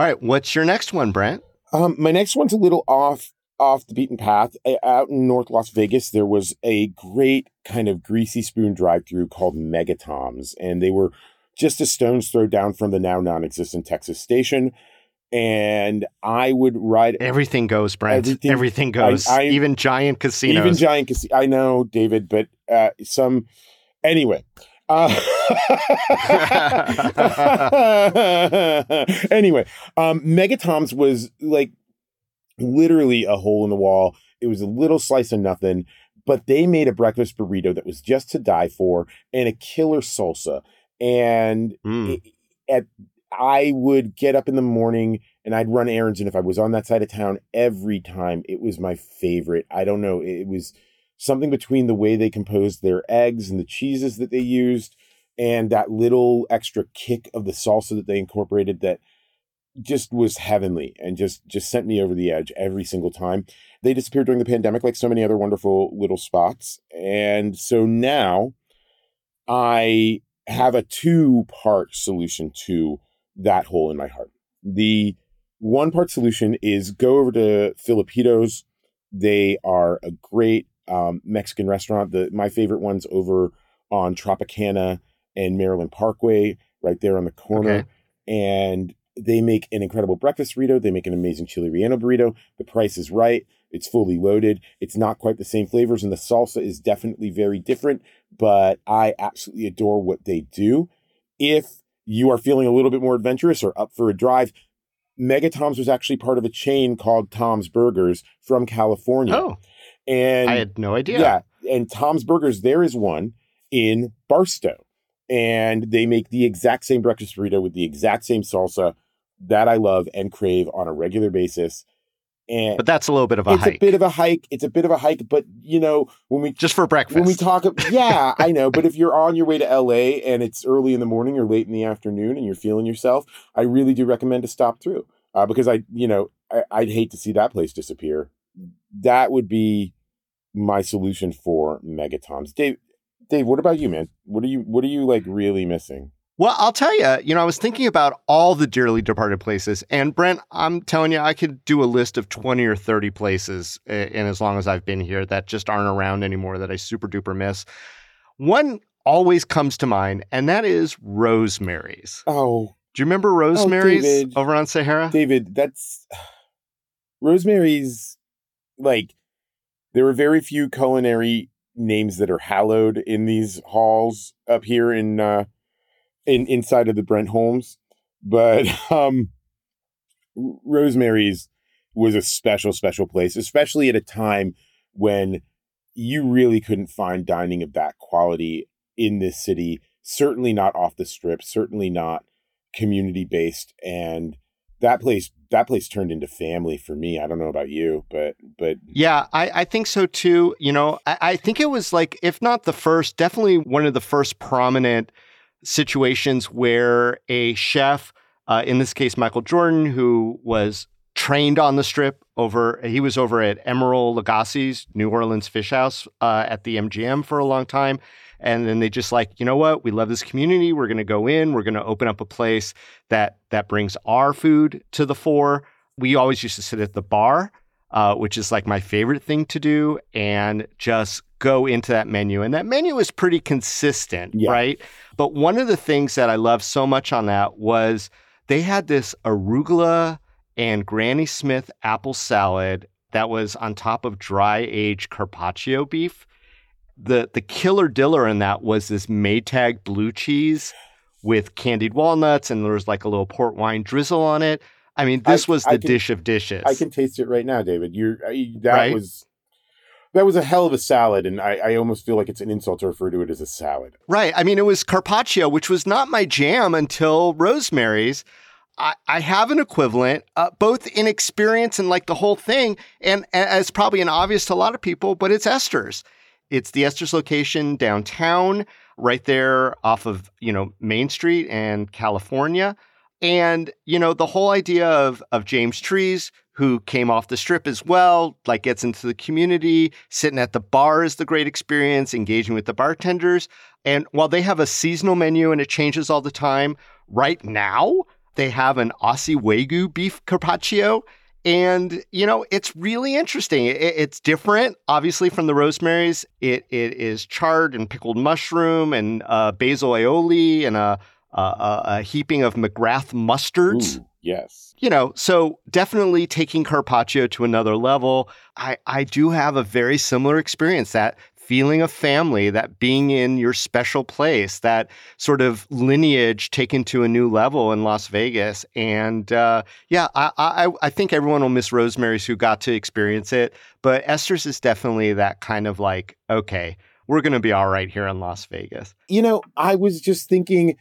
All 0.00 0.06
right, 0.06 0.22
what's 0.22 0.54
your 0.54 0.64
next 0.64 0.94
one, 0.94 1.12
Brent? 1.12 1.42
Um, 1.74 1.94
my 1.98 2.10
next 2.10 2.34
one's 2.34 2.54
a 2.54 2.56
little 2.56 2.84
off 2.88 3.34
off 3.58 3.86
the 3.86 3.92
beaten 3.92 4.16
path. 4.16 4.56
Out 4.82 5.10
in 5.10 5.28
North 5.28 5.50
Las 5.50 5.68
Vegas, 5.68 6.08
there 6.08 6.24
was 6.24 6.56
a 6.62 6.86
great 6.86 7.48
kind 7.66 7.86
of 7.86 8.02
greasy 8.02 8.40
spoon 8.40 8.72
drive 8.72 9.02
through 9.06 9.28
called 9.28 9.56
Megatoms, 9.56 10.54
and 10.58 10.80
they 10.80 10.90
were 10.90 11.12
just 11.54 11.82
a 11.82 11.86
stone's 11.86 12.30
throw 12.30 12.46
down 12.46 12.72
from 12.72 12.92
the 12.92 12.98
now 12.98 13.20
non-existent 13.20 13.86
Texas 13.86 14.18
station. 14.18 14.72
And 15.32 16.06
I 16.22 16.54
would 16.54 16.78
ride. 16.78 17.18
Everything 17.20 17.66
goes, 17.66 17.94
Brent. 17.94 18.26
Everything, 18.26 18.50
everything 18.50 18.92
goes. 18.92 19.26
I, 19.26 19.42
I, 19.42 19.44
even 19.48 19.76
giant 19.76 20.18
casinos. 20.18 20.64
Even 20.64 20.76
giant 20.76 21.08
casinos. 21.08 21.38
I 21.38 21.44
know, 21.44 21.84
Dayvid, 21.84 22.26
but 22.26 22.48
uh, 22.72 22.92
some. 23.02 23.48
Anyway, 24.02 24.46
uh, 24.90 25.08
anyway, 29.30 29.64
um, 29.96 30.20
Megatoms 30.20 30.92
was 30.92 31.30
like 31.40 31.70
literally 32.58 33.24
a 33.24 33.36
hole 33.36 33.64
in 33.64 33.70
the 33.70 33.76
wall. 33.76 34.16
It 34.40 34.48
was 34.48 34.60
a 34.60 34.66
little 34.66 34.98
slice 34.98 35.30
of 35.30 35.38
nothing, 35.38 35.86
but 36.26 36.46
they 36.46 36.66
made 36.66 36.88
a 36.88 36.92
breakfast 36.92 37.38
burrito 37.38 37.72
that 37.74 37.86
was 37.86 38.00
just 38.00 38.30
to 38.30 38.40
die 38.40 38.68
for 38.68 39.06
and 39.32 39.48
a 39.48 39.52
killer 39.52 40.00
salsa. 40.00 40.62
And 41.00 41.76
mm. 41.86 42.14
it, 42.14 42.22
at 42.68 42.86
I 43.32 43.72
would 43.74 44.16
get 44.16 44.34
up 44.34 44.48
in 44.48 44.56
the 44.56 44.62
morning 44.62 45.20
and 45.44 45.54
I'd 45.54 45.68
run 45.68 45.88
errands. 45.88 46.20
And 46.20 46.28
if 46.28 46.34
I 46.34 46.40
was 46.40 46.58
on 46.58 46.72
that 46.72 46.86
side 46.86 47.02
of 47.02 47.08
town 47.08 47.38
every 47.54 48.00
time, 48.00 48.42
it 48.48 48.60
was 48.60 48.80
my 48.80 48.96
favorite. 48.96 49.66
I 49.70 49.84
don't 49.84 50.00
know. 50.00 50.20
It 50.20 50.48
was 50.48 50.74
something 51.20 51.50
between 51.50 51.86
the 51.86 51.94
way 51.94 52.16
they 52.16 52.30
composed 52.30 52.82
their 52.82 53.02
eggs 53.06 53.50
and 53.50 53.60
the 53.60 53.64
cheeses 53.64 54.16
that 54.16 54.30
they 54.30 54.38
used 54.38 54.96
and 55.38 55.68
that 55.68 55.90
little 55.90 56.46
extra 56.48 56.84
kick 56.94 57.28
of 57.34 57.44
the 57.44 57.52
salsa 57.52 57.90
that 57.90 58.06
they 58.06 58.18
incorporated 58.18 58.80
that 58.80 59.00
just 59.82 60.14
was 60.14 60.38
heavenly 60.38 60.94
and 60.98 61.18
just 61.18 61.46
just 61.46 61.70
sent 61.70 61.86
me 61.86 62.00
over 62.00 62.14
the 62.14 62.30
edge 62.30 62.50
every 62.56 62.84
single 62.84 63.10
time. 63.10 63.44
They 63.82 63.92
disappeared 63.92 64.26
during 64.26 64.38
the 64.38 64.46
pandemic 64.46 64.82
like 64.82 64.96
so 64.96 65.10
many 65.10 65.22
other 65.22 65.36
wonderful 65.36 65.90
little 65.92 66.16
spots. 66.16 66.80
And 66.98 67.56
so 67.56 67.84
now 67.86 68.54
i 69.46 70.22
have 70.46 70.74
a 70.74 70.82
two 70.82 71.46
part 71.48 71.94
solution 71.94 72.50
to 72.66 72.98
that 73.36 73.66
hole 73.66 73.90
in 73.90 73.96
my 73.96 74.08
heart. 74.08 74.30
The 74.62 75.16
one 75.58 75.90
part 75.90 76.10
solution 76.10 76.56
is 76.62 76.92
go 76.92 77.18
over 77.18 77.30
to 77.32 77.74
Filibertos 77.76 78.62
they 79.12 79.58
are 79.64 79.98
a 80.02 80.10
great 80.10 80.66
um, 80.90 81.20
Mexican 81.24 81.68
restaurant. 81.68 82.12
The 82.12 82.30
my 82.32 82.48
favorite 82.48 82.80
one's 82.80 83.06
over 83.10 83.52
on 83.90 84.14
Tropicana 84.14 85.00
and 85.36 85.56
Maryland 85.56 85.92
Parkway, 85.92 86.58
right 86.82 87.00
there 87.00 87.16
on 87.16 87.24
the 87.24 87.30
corner. 87.30 87.70
Okay. 87.70 87.88
And 88.28 88.94
they 89.16 89.40
make 89.40 89.66
an 89.72 89.82
incredible 89.82 90.16
breakfast 90.16 90.56
burrito. 90.56 90.80
They 90.80 90.90
make 90.90 91.06
an 91.06 91.14
amazing 91.14 91.46
chili 91.46 91.68
relleno 91.68 91.98
burrito. 91.98 92.34
The 92.58 92.64
price 92.64 92.96
is 92.96 93.10
right. 93.10 93.46
It's 93.70 93.88
fully 93.88 94.18
loaded. 94.18 94.60
It's 94.80 94.96
not 94.96 95.18
quite 95.18 95.38
the 95.38 95.44
same 95.44 95.66
flavors, 95.66 96.02
and 96.02 96.12
the 96.12 96.16
salsa 96.16 96.62
is 96.62 96.80
definitely 96.80 97.30
very 97.30 97.58
different. 97.58 98.02
But 98.36 98.80
I 98.86 99.14
absolutely 99.18 99.66
adore 99.66 100.02
what 100.02 100.24
they 100.24 100.42
do. 100.52 100.88
If 101.38 101.82
you 102.04 102.30
are 102.30 102.38
feeling 102.38 102.66
a 102.66 102.72
little 102.72 102.90
bit 102.90 103.02
more 103.02 103.14
adventurous 103.14 103.62
or 103.62 103.72
up 103.76 103.92
for 103.94 104.10
a 104.10 104.16
drive, 104.16 104.52
Megatoms 105.18 105.78
was 105.78 105.88
actually 105.88 106.16
part 106.16 106.38
of 106.38 106.44
a 106.44 106.48
chain 106.48 106.96
called 106.96 107.30
Tom's 107.30 107.68
Burgers 107.68 108.24
from 108.40 108.66
California. 108.66 109.34
Oh. 109.34 109.58
And 110.06 110.50
I 110.50 110.56
had 110.56 110.78
no 110.78 110.94
idea. 110.94 111.20
Yeah. 111.20 111.40
And 111.70 111.90
Tom's 111.90 112.24
Burgers, 112.24 112.62
there 112.62 112.82
is 112.82 112.94
one 112.94 113.34
in 113.70 114.12
Barstow. 114.28 114.84
And 115.28 115.90
they 115.92 116.06
make 116.06 116.30
the 116.30 116.44
exact 116.44 116.84
same 116.84 117.02
breakfast 117.02 117.36
burrito 117.36 117.62
with 117.62 117.72
the 117.72 117.84
exact 117.84 118.24
same 118.24 118.42
salsa 118.42 118.94
that 119.46 119.68
I 119.68 119.76
love 119.76 120.08
and 120.12 120.32
crave 120.32 120.68
on 120.74 120.88
a 120.88 120.92
regular 120.92 121.30
basis. 121.30 121.84
And 122.48 122.76
but 122.76 122.84
that's 122.84 123.06
a 123.06 123.12
little 123.12 123.28
bit 123.28 123.38
of 123.38 123.46
a 123.46 123.52
it's 123.52 123.62
hike. 123.62 123.76
a 123.76 123.78
bit 123.78 123.94
of 123.94 124.02
a 124.02 124.08
hike. 124.08 124.48
It's 124.50 124.64
a 124.64 124.68
bit 124.68 124.84
of 124.84 124.90
a 124.90 124.98
hike, 124.98 125.28
but 125.28 125.44
you 125.62 125.78
know, 125.78 126.08
when 126.26 126.42
we 126.42 126.52
just 126.52 126.74
for 126.74 126.86
breakfast. 126.88 127.14
When 127.14 127.24
we 127.24 127.34
talk 127.34 127.64
yeah, 127.90 128.34
I 128.38 128.50
know. 128.50 128.72
But 128.72 128.84
if 128.84 128.96
you're 128.96 129.14
on 129.14 129.36
your 129.36 129.46
way 129.46 129.58
to 129.58 129.64
LA 129.64 130.18
and 130.24 130.42
it's 130.42 130.64
early 130.64 130.92
in 130.92 130.98
the 130.98 131.06
morning 131.06 131.38
or 131.38 131.44
late 131.44 131.68
in 131.68 131.72
the 131.72 131.84
afternoon 131.84 132.36
and 132.36 132.44
you're 132.44 132.56
feeling 132.56 132.86
yourself, 132.86 133.24
I 133.54 133.62
really 133.62 133.94
do 133.94 134.04
recommend 134.04 134.42
to 134.42 134.48
stop 134.48 134.80
through. 134.80 135.06
Uh, 135.32 135.46
because 135.46 135.68
I, 135.68 135.84
you 135.92 136.08
know, 136.08 136.32
I, 136.50 136.64
I'd 136.72 136.90
hate 136.90 137.12
to 137.12 137.16
see 137.16 137.30
that 137.32 137.52
place 137.52 137.72
disappear. 137.72 138.30
That 138.98 139.30
would 139.30 139.48
be 139.48 139.94
my 140.54 140.82
solution 140.82 141.32
for 141.32 141.80
megatoms. 141.80 142.52
Dave, 142.54 142.76
Dave, 143.28 143.46
what 143.46 143.58
about 143.58 143.78
you, 143.78 143.88
man? 143.88 144.08
What 144.24 144.44
are 144.44 144.48
you 144.48 144.60
what 144.60 144.84
are 144.84 144.88
you 144.88 145.04
like 145.04 145.22
really 145.26 145.64
missing? 145.64 146.10
Well, 146.36 146.56
I'll 146.56 146.72
tell 146.72 146.96
you, 146.98 147.18
you 147.22 147.34
know, 147.34 147.42
I 147.42 147.44
was 147.44 147.58
thinking 147.58 147.86
about 147.86 148.22
all 148.26 148.54
the 148.54 148.66
dearly 148.66 149.02
departed 149.02 149.40
places, 149.40 149.84
and 149.90 150.14
Brent, 150.14 150.40
I'm 150.52 150.80
telling 150.80 151.12
you, 151.12 151.18
I 151.18 151.34
could 151.34 151.62
do 151.66 151.82
a 151.82 151.84
list 151.84 152.16
of 152.16 152.30
20 152.30 152.64
or 152.64 152.74
30 152.74 153.10
places 153.10 153.78
in 153.86 154.24
as 154.26 154.40
long 154.40 154.56
as 154.56 154.66
I've 154.66 154.86
been 154.86 155.00
here 155.00 155.26
that 155.26 155.46
just 155.46 155.68
aren't 155.68 155.94
around 155.94 156.22
anymore 156.22 156.56
that 156.56 156.70
I 156.70 156.76
super 156.76 157.08
duper 157.08 157.36
miss. 157.36 157.66
One 158.38 158.80
always 159.04 159.44
comes 159.44 159.76
to 159.78 159.86
mind, 159.86 160.24
and 160.32 160.48
that 160.48 160.64
is 160.64 160.96
Rosemary's. 161.02 162.22
Oh. 162.26 162.74
Do 162.94 163.02
you 163.02 163.04
remember 163.04 163.32
oh, 163.32 163.36
Rosemary's 163.36 164.24
oh, 164.34 164.40
over 164.40 164.54
on 164.54 164.66
Sahara? 164.66 165.10
Dayvid, 165.12 165.54
that's 165.54 166.06
Rosemary's 167.20 168.16
like 168.80 169.14
there 169.92 170.06
are 170.06 170.12
very 170.12 170.40
few 170.40 170.68
culinary 170.68 171.50
names 171.74 172.18
that 172.18 172.30
are 172.30 172.38
hallowed 172.38 172.98
in 172.98 173.26
these 173.26 173.60
halls 173.66 174.34
up 174.48 174.64
here 174.64 174.92
in 174.92 175.20
uh 175.20 175.44
in 176.26 176.46
inside 176.46 176.88
of 176.88 176.96
the 176.96 177.02
Brent 177.02 177.28
Holmes, 177.28 177.78
but 178.22 178.66
um 178.90 179.30
Rosemary's 180.36 181.48
was 181.94 182.14
a 182.14 182.22
special 182.22 182.72
special 182.72 183.06
place, 183.06 183.36
especially 183.36 183.88
at 183.88 183.96
a 183.96 184.00
time 184.00 184.54
when 184.92 185.42
you 185.94 186.26
really 186.26 186.60
couldn't 186.60 186.86
find 186.86 187.26
dining 187.26 187.62
of 187.62 187.72
that 187.72 187.98
quality 187.98 188.68
in 188.96 189.18
this 189.18 189.42
city, 189.42 189.80
certainly 190.02 190.52
not 190.52 190.74
off 190.74 190.96
the 190.96 191.04
strip, 191.04 191.42
certainly 191.42 191.90
not 191.90 192.24
community 192.74 193.24
based 193.24 193.74
and 193.84 194.36
that 194.80 195.00
place 195.00 195.30
that 195.50 195.66
place 195.66 195.88
turned 195.88 196.12
into 196.12 196.26
family 196.26 196.76
for 196.76 196.94
me. 196.94 197.18
I 197.18 197.26
don't 197.26 197.38
know 197.38 197.48
about 197.48 197.68
you, 197.68 198.04
but 198.10 198.36
but 198.58 198.78
yeah, 198.86 199.26
I, 199.32 199.50
I 199.54 199.64
think 199.64 199.86
so 199.86 200.06
too. 200.06 200.54
You 200.58 200.72
know, 200.72 200.98
I, 201.06 201.18
I 201.20 201.36
think 201.36 201.60
it 201.60 201.70
was 201.70 201.92
like 201.92 202.18
if 202.22 202.40
not 202.40 202.64
the 202.64 202.72
first, 202.72 203.16
definitely 203.16 203.58
one 203.58 203.86
of 203.86 203.94
the 203.94 204.00
first 204.00 204.38
prominent 204.38 205.12
situations 205.64 206.50
where 206.50 207.18
a 207.28 207.54
chef, 207.54 208.12
uh, 208.48 208.62
in 208.66 208.78
this 208.78 208.94
case 208.94 209.16
Michael 209.16 209.42
Jordan, 209.42 209.86
who 209.86 210.40
was 210.42 210.86
trained 211.14 211.58
on 211.58 211.76
the 211.76 211.84
strip 211.84 212.24
over 212.36 212.80
he 212.84 213.00
was 213.00 213.18
over 213.18 213.42
at 213.42 213.64
Emeril 213.66 214.16
Lagasse's 214.16 214.86
New 214.94 215.10
Orleans 215.10 215.48
Fish 215.48 215.70
House 215.70 216.06
uh, 216.20 216.46
at 216.48 216.64
the 216.64 216.76
MGM 216.76 217.24
for 217.24 217.38
a 217.38 217.44
long 217.44 217.66
time 217.66 217.98
and 218.42 218.66
then 218.66 218.80
they 218.80 218.88
just 218.90 219.12
like 219.12 219.30
you 219.38 219.46
know 219.46 219.56
what 219.56 219.84
we 219.84 219.90
love 219.90 220.08
this 220.08 220.22
community 220.22 220.72
we're 220.72 220.86
going 220.86 220.96
to 220.96 221.04
go 221.04 221.26
in 221.26 221.52
we're 221.52 221.62
going 221.62 221.74
to 221.74 221.84
open 221.84 222.08
up 222.08 222.20
a 222.20 222.24
place 222.24 222.74
that 223.08 223.38
that 223.50 223.68
brings 223.68 223.96
our 224.06 224.32
food 224.32 224.82
to 224.92 225.06
the 225.06 225.14
fore 225.14 225.62
we 225.96 226.14
always 226.14 226.42
used 226.42 226.56
to 226.56 226.62
sit 226.62 226.80
at 226.80 226.92
the 226.94 227.02
bar 227.02 227.52
uh, 227.92 228.14
which 228.14 228.38
is 228.38 228.52
like 228.52 228.66
my 228.68 228.78
favorite 228.78 229.20
thing 229.20 229.44
to 229.44 229.58
do, 229.58 229.98
and 230.14 230.64
just 230.78 231.22
go 231.40 231.66
into 231.66 231.90
that 231.90 232.06
menu. 232.06 232.40
And 232.40 232.54
that 232.54 232.64
menu 232.64 232.96
is 233.00 233.10
pretty 233.10 233.40
consistent, 233.40 234.32
Yeah. 234.36 234.48
right? 234.52 234.80
But 235.16 235.34
one 235.34 235.58
of 235.58 235.66
the 235.66 235.76
things 235.76 236.14
that 236.14 236.30
I 236.30 236.36
love 236.36 236.62
so 236.62 236.86
much 236.86 237.12
on 237.12 237.26
that 237.26 237.58
was 237.58 238.08
they 238.46 238.60
had 238.60 238.86
this 238.86 239.12
arugula 239.24 240.20
and 240.56 240.86
Granny 240.86 241.26
Smith 241.26 241.68
apple 241.82 242.14
salad 242.14 242.86
that 243.10 243.28
was 243.28 243.56
on 243.56 243.74
top 243.74 244.04
of 244.04 244.20
dry 244.20 244.58
aged 244.70 245.10
carpaccio 245.10 245.84
beef. 245.84 246.28
The 247.02 247.30
the 247.32 247.40
killer 247.40 247.88
diller 247.88 248.28
in 248.28 248.40
that 248.40 248.62
was 248.62 248.88
this 248.88 249.06
Maytag 249.06 249.84
blue 249.84 250.12
cheese 250.12 250.72
with 251.22 251.54
candied 251.54 251.94
walnuts 251.94 252.50
and 252.50 252.64
there 252.64 252.72
was 252.72 252.88
like 252.88 253.04
a 253.04 253.08
little 253.08 253.26
port 253.26 253.54
wine 253.54 253.82
drizzle 253.82 254.20
on 254.22 254.42
it. 254.42 254.60
I 254.96 255.04
mean, 255.04 255.22
this 255.22 255.48
I- 255.48 255.52
was 255.52 255.64
the 255.64 255.70
can- 255.78 255.80
dish 255.80 256.10
of 256.10 256.24
dishes. 256.24 256.62
I 256.66 256.74
can 256.74 256.90
taste 256.90 257.18
it 257.18 257.28
right 257.28 257.46
now, 257.46 257.62
Dayvid. 257.62 257.90
You're 257.92 258.16
that 258.62 258.72
Right? 258.72 258.94
was 258.94 259.24
that 260.12 260.26
was 260.26 260.34
a 260.34 260.42
hell 260.42 260.66
of 260.66 260.72
a 260.72 260.78
salad, 260.78 261.24
and 261.24 261.40
I, 261.40 261.54
I 261.64 261.74
almost 261.76 262.04
feel 262.04 262.16
like 262.16 262.28
it's 262.28 262.40
an 262.40 262.50
insult 262.50 262.80
to 262.80 262.88
refer 262.88 263.10
to 263.12 263.20
it 263.22 263.30
as 263.30 263.40
a 263.40 263.46
salad. 263.46 263.94
Right. 264.08 264.32
I 264.36 264.42
mean, 264.42 264.58
it 264.58 264.64
was 264.66 264.82
carpaccio, 264.82 265.48
which 265.48 265.70
was 265.70 265.86
not 265.86 266.08
my 266.08 266.24
jam 266.24 266.74
until 266.74 267.32
Rosemary's. 267.34 268.24
I, 268.76 268.94
I 269.06 269.20
have 269.20 269.52
an 269.52 269.60
equivalent, 269.60 270.24
uh, 270.36 270.50
both 270.58 270.88
in 270.88 271.06
experience 271.06 271.78
and 271.78 271.88
like 271.88 272.06
the 272.06 272.16
whole 272.16 272.34
thing, 272.34 272.76
and, 273.00 273.24
and 273.32 273.60
it's 273.60 273.70
probably 273.70 274.00
an 274.00 274.08
obvious 274.08 274.46
to 274.46 274.54
a 274.54 274.56
lot 274.56 274.74
of 274.74 274.80
people, 274.80 275.14
but 275.14 275.30
it's 275.30 275.46
Esther's. 275.46 276.02
It's 276.50 276.72
the 276.72 276.84
Esther's 276.84 277.12
location 277.12 277.76
downtown, 277.76 278.66
right 278.96 279.24
there 279.24 279.74
off 279.84 280.06
of 280.06 280.30
you 280.40 280.52
know 280.52 280.72
Main 280.80 281.08
Street 281.08 281.48
and 281.48 281.90
California, 281.92 282.76
and 283.22 283.70
you 283.86 283.98
know 283.98 284.12
the 284.12 284.26
whole 284.26 284.50
idea 284.50 284.88
of 284.88 285.22
of 285.32 285.44
James 285.44 285.80
Trees, 285.80 286.32
who 286.52 286.80
came 286.80 287.10
off 287.10 287.28
the 287.28 287.36
strip 287.36 287.66
as 287.66 287.84
well, 287.84 288.36
like 288.46 288.62
gets 288.62 288.84
into 288.84 289.06
the 289.06 289.14
community, 289.14 289.92
sitting 290.10 290.38
at 290.38 290.52
the 290.52 290.60
bar 290.60 291.04
is 291.04 291.16
the 291.16 291.24
great 291.24 291.46
experience, 291.46 292.12
engaging 292.12 292.54
with 292.54 292.66
the 292.66 292.74
bartenders. 292.74 293.48
And 293.84 294.06
while 294.12 294.28
they 294.28 294.42
have 294.42 294.60
a 294.60 294.66
seasonal 294.66 295.14
menu 295.14 295.52
and 295.52 295.60
it 295.60 295.68
changes 295.68 296.10
all 296.10 296.20
the 296.20 296.30
time, 296.30 296.76
right 297.08 297.42
now 297.44 298.02
they 298.34 298.50
have 298.50 298.76
an 298.76 298.92
Aussie 299.02 299.36
Wagyu 299.36 299.92
beef 299.92 300.24
carpaccio. 300.26 301.02
And, 301.44 302.04
you 302.10 302.26
know, 302.26 302.44
it's 302.50 302.74
really 302.76 303.16
interesting. 303.16 303.66
It, 303.66 303.80
it's 303.80 304.20
different, 304.20 304.76
obviously, 304.88 305.30
from 305.30 305.46
the 305.46 305.54
Rosemary's. 305.54 306.26
It, 306.40 306.66
it 306.68 306.94
is 306.94 307.24
charred 307.24 307.74
and 307.74 307.88
pickled 307.88 308.18
mushroom 308.18 308.92
and 308.92 309.22
uh, 309.26 309.52
basil 309.52 309.92
aioli 309.92 310.66
and 310.66 310.76
a, 310.76 310.98
a, 311.32 311.82
a, 311.84 312.02
heaping 312.02 312.42
of 312.42 312.54
McGrath 312.54 313.12
mustards 313.12 313.98
Ooh, 313.98 314.06
yes. 314.20 314.74
you 314.78 314.90
know, 314.90 315.12
so 315.14 315.58
definitely 315.70 316.26
taking 316.26 316.64
Carpaccio 316.64 317.26
to 317.28 317.44
another 317.44 317.76
level. 317.76 318.28
I, 318.56 318.76
I 318.86 319.04
do 319.04 319.30
have 319.30 319.56
a 319.56 319.62
very 319.62 319.96
similar 319.96 320.38
experience 320.38 320.92
that 320.92 321.16
feeling 321.50 321.82
of 321.82 321.90
family, 321.90 322.48
that 322.48 322.78
being 322.78 323.10
in 323.10 323.36
your 323.36 323.52
special 323.52 324.04
place, 324.04 324.60
that 324.60 324.88
sort 325.16 325.40
of 325.40 325.66
lineage 325.68 326.48
taken 326.52 326.84
to 326.84 327.02
a 327.02 327.08
new 327.08 327.28
level 327.28 327.72
in 327.72 327.82
Las 327.82 328.06
Vegas. 328.06 328.64
And 328.76 329.32
uh, 329.32 329.64
yeah, 329.88 330.06
I, 330.14 330.30
I, 330.38 330.68
I 330.80 330.90
think 330.90 331.12
everyone 331.12 331.40
will 331.40 331.48
miss 331.48 331.72
Rosemary's 331.72 332.24
who 332.24 332.36
got 332.36 332.60
to 332.60 332.72
experience 332.72 333.32
it. 333.32 333.52
But 333.82 334.04
Esther's 334.06 334.46
is 334.46 334.60
definitely 334.60 335.12
that 335.14 335.40
kind 335.40 335.66
of 335.66 335.80
like, 335.80 336.16
okay, 336.30 336.76
we're 337.08 337.20
going 337.20 337.32
to 337.32 337.40
be 337.40 337.50
all 337.50 337.66
right 337.66 337.90
here 337.90 338.06
in 338.06 338.20
Las 338.20 338.46
Vegas. 338.46 338.94
You 339.08 339.20
know, 339.20 339.42
I 339.56 339.74
was 339.74 340.00
just 340.00 340.28
thinking 340.28 340.76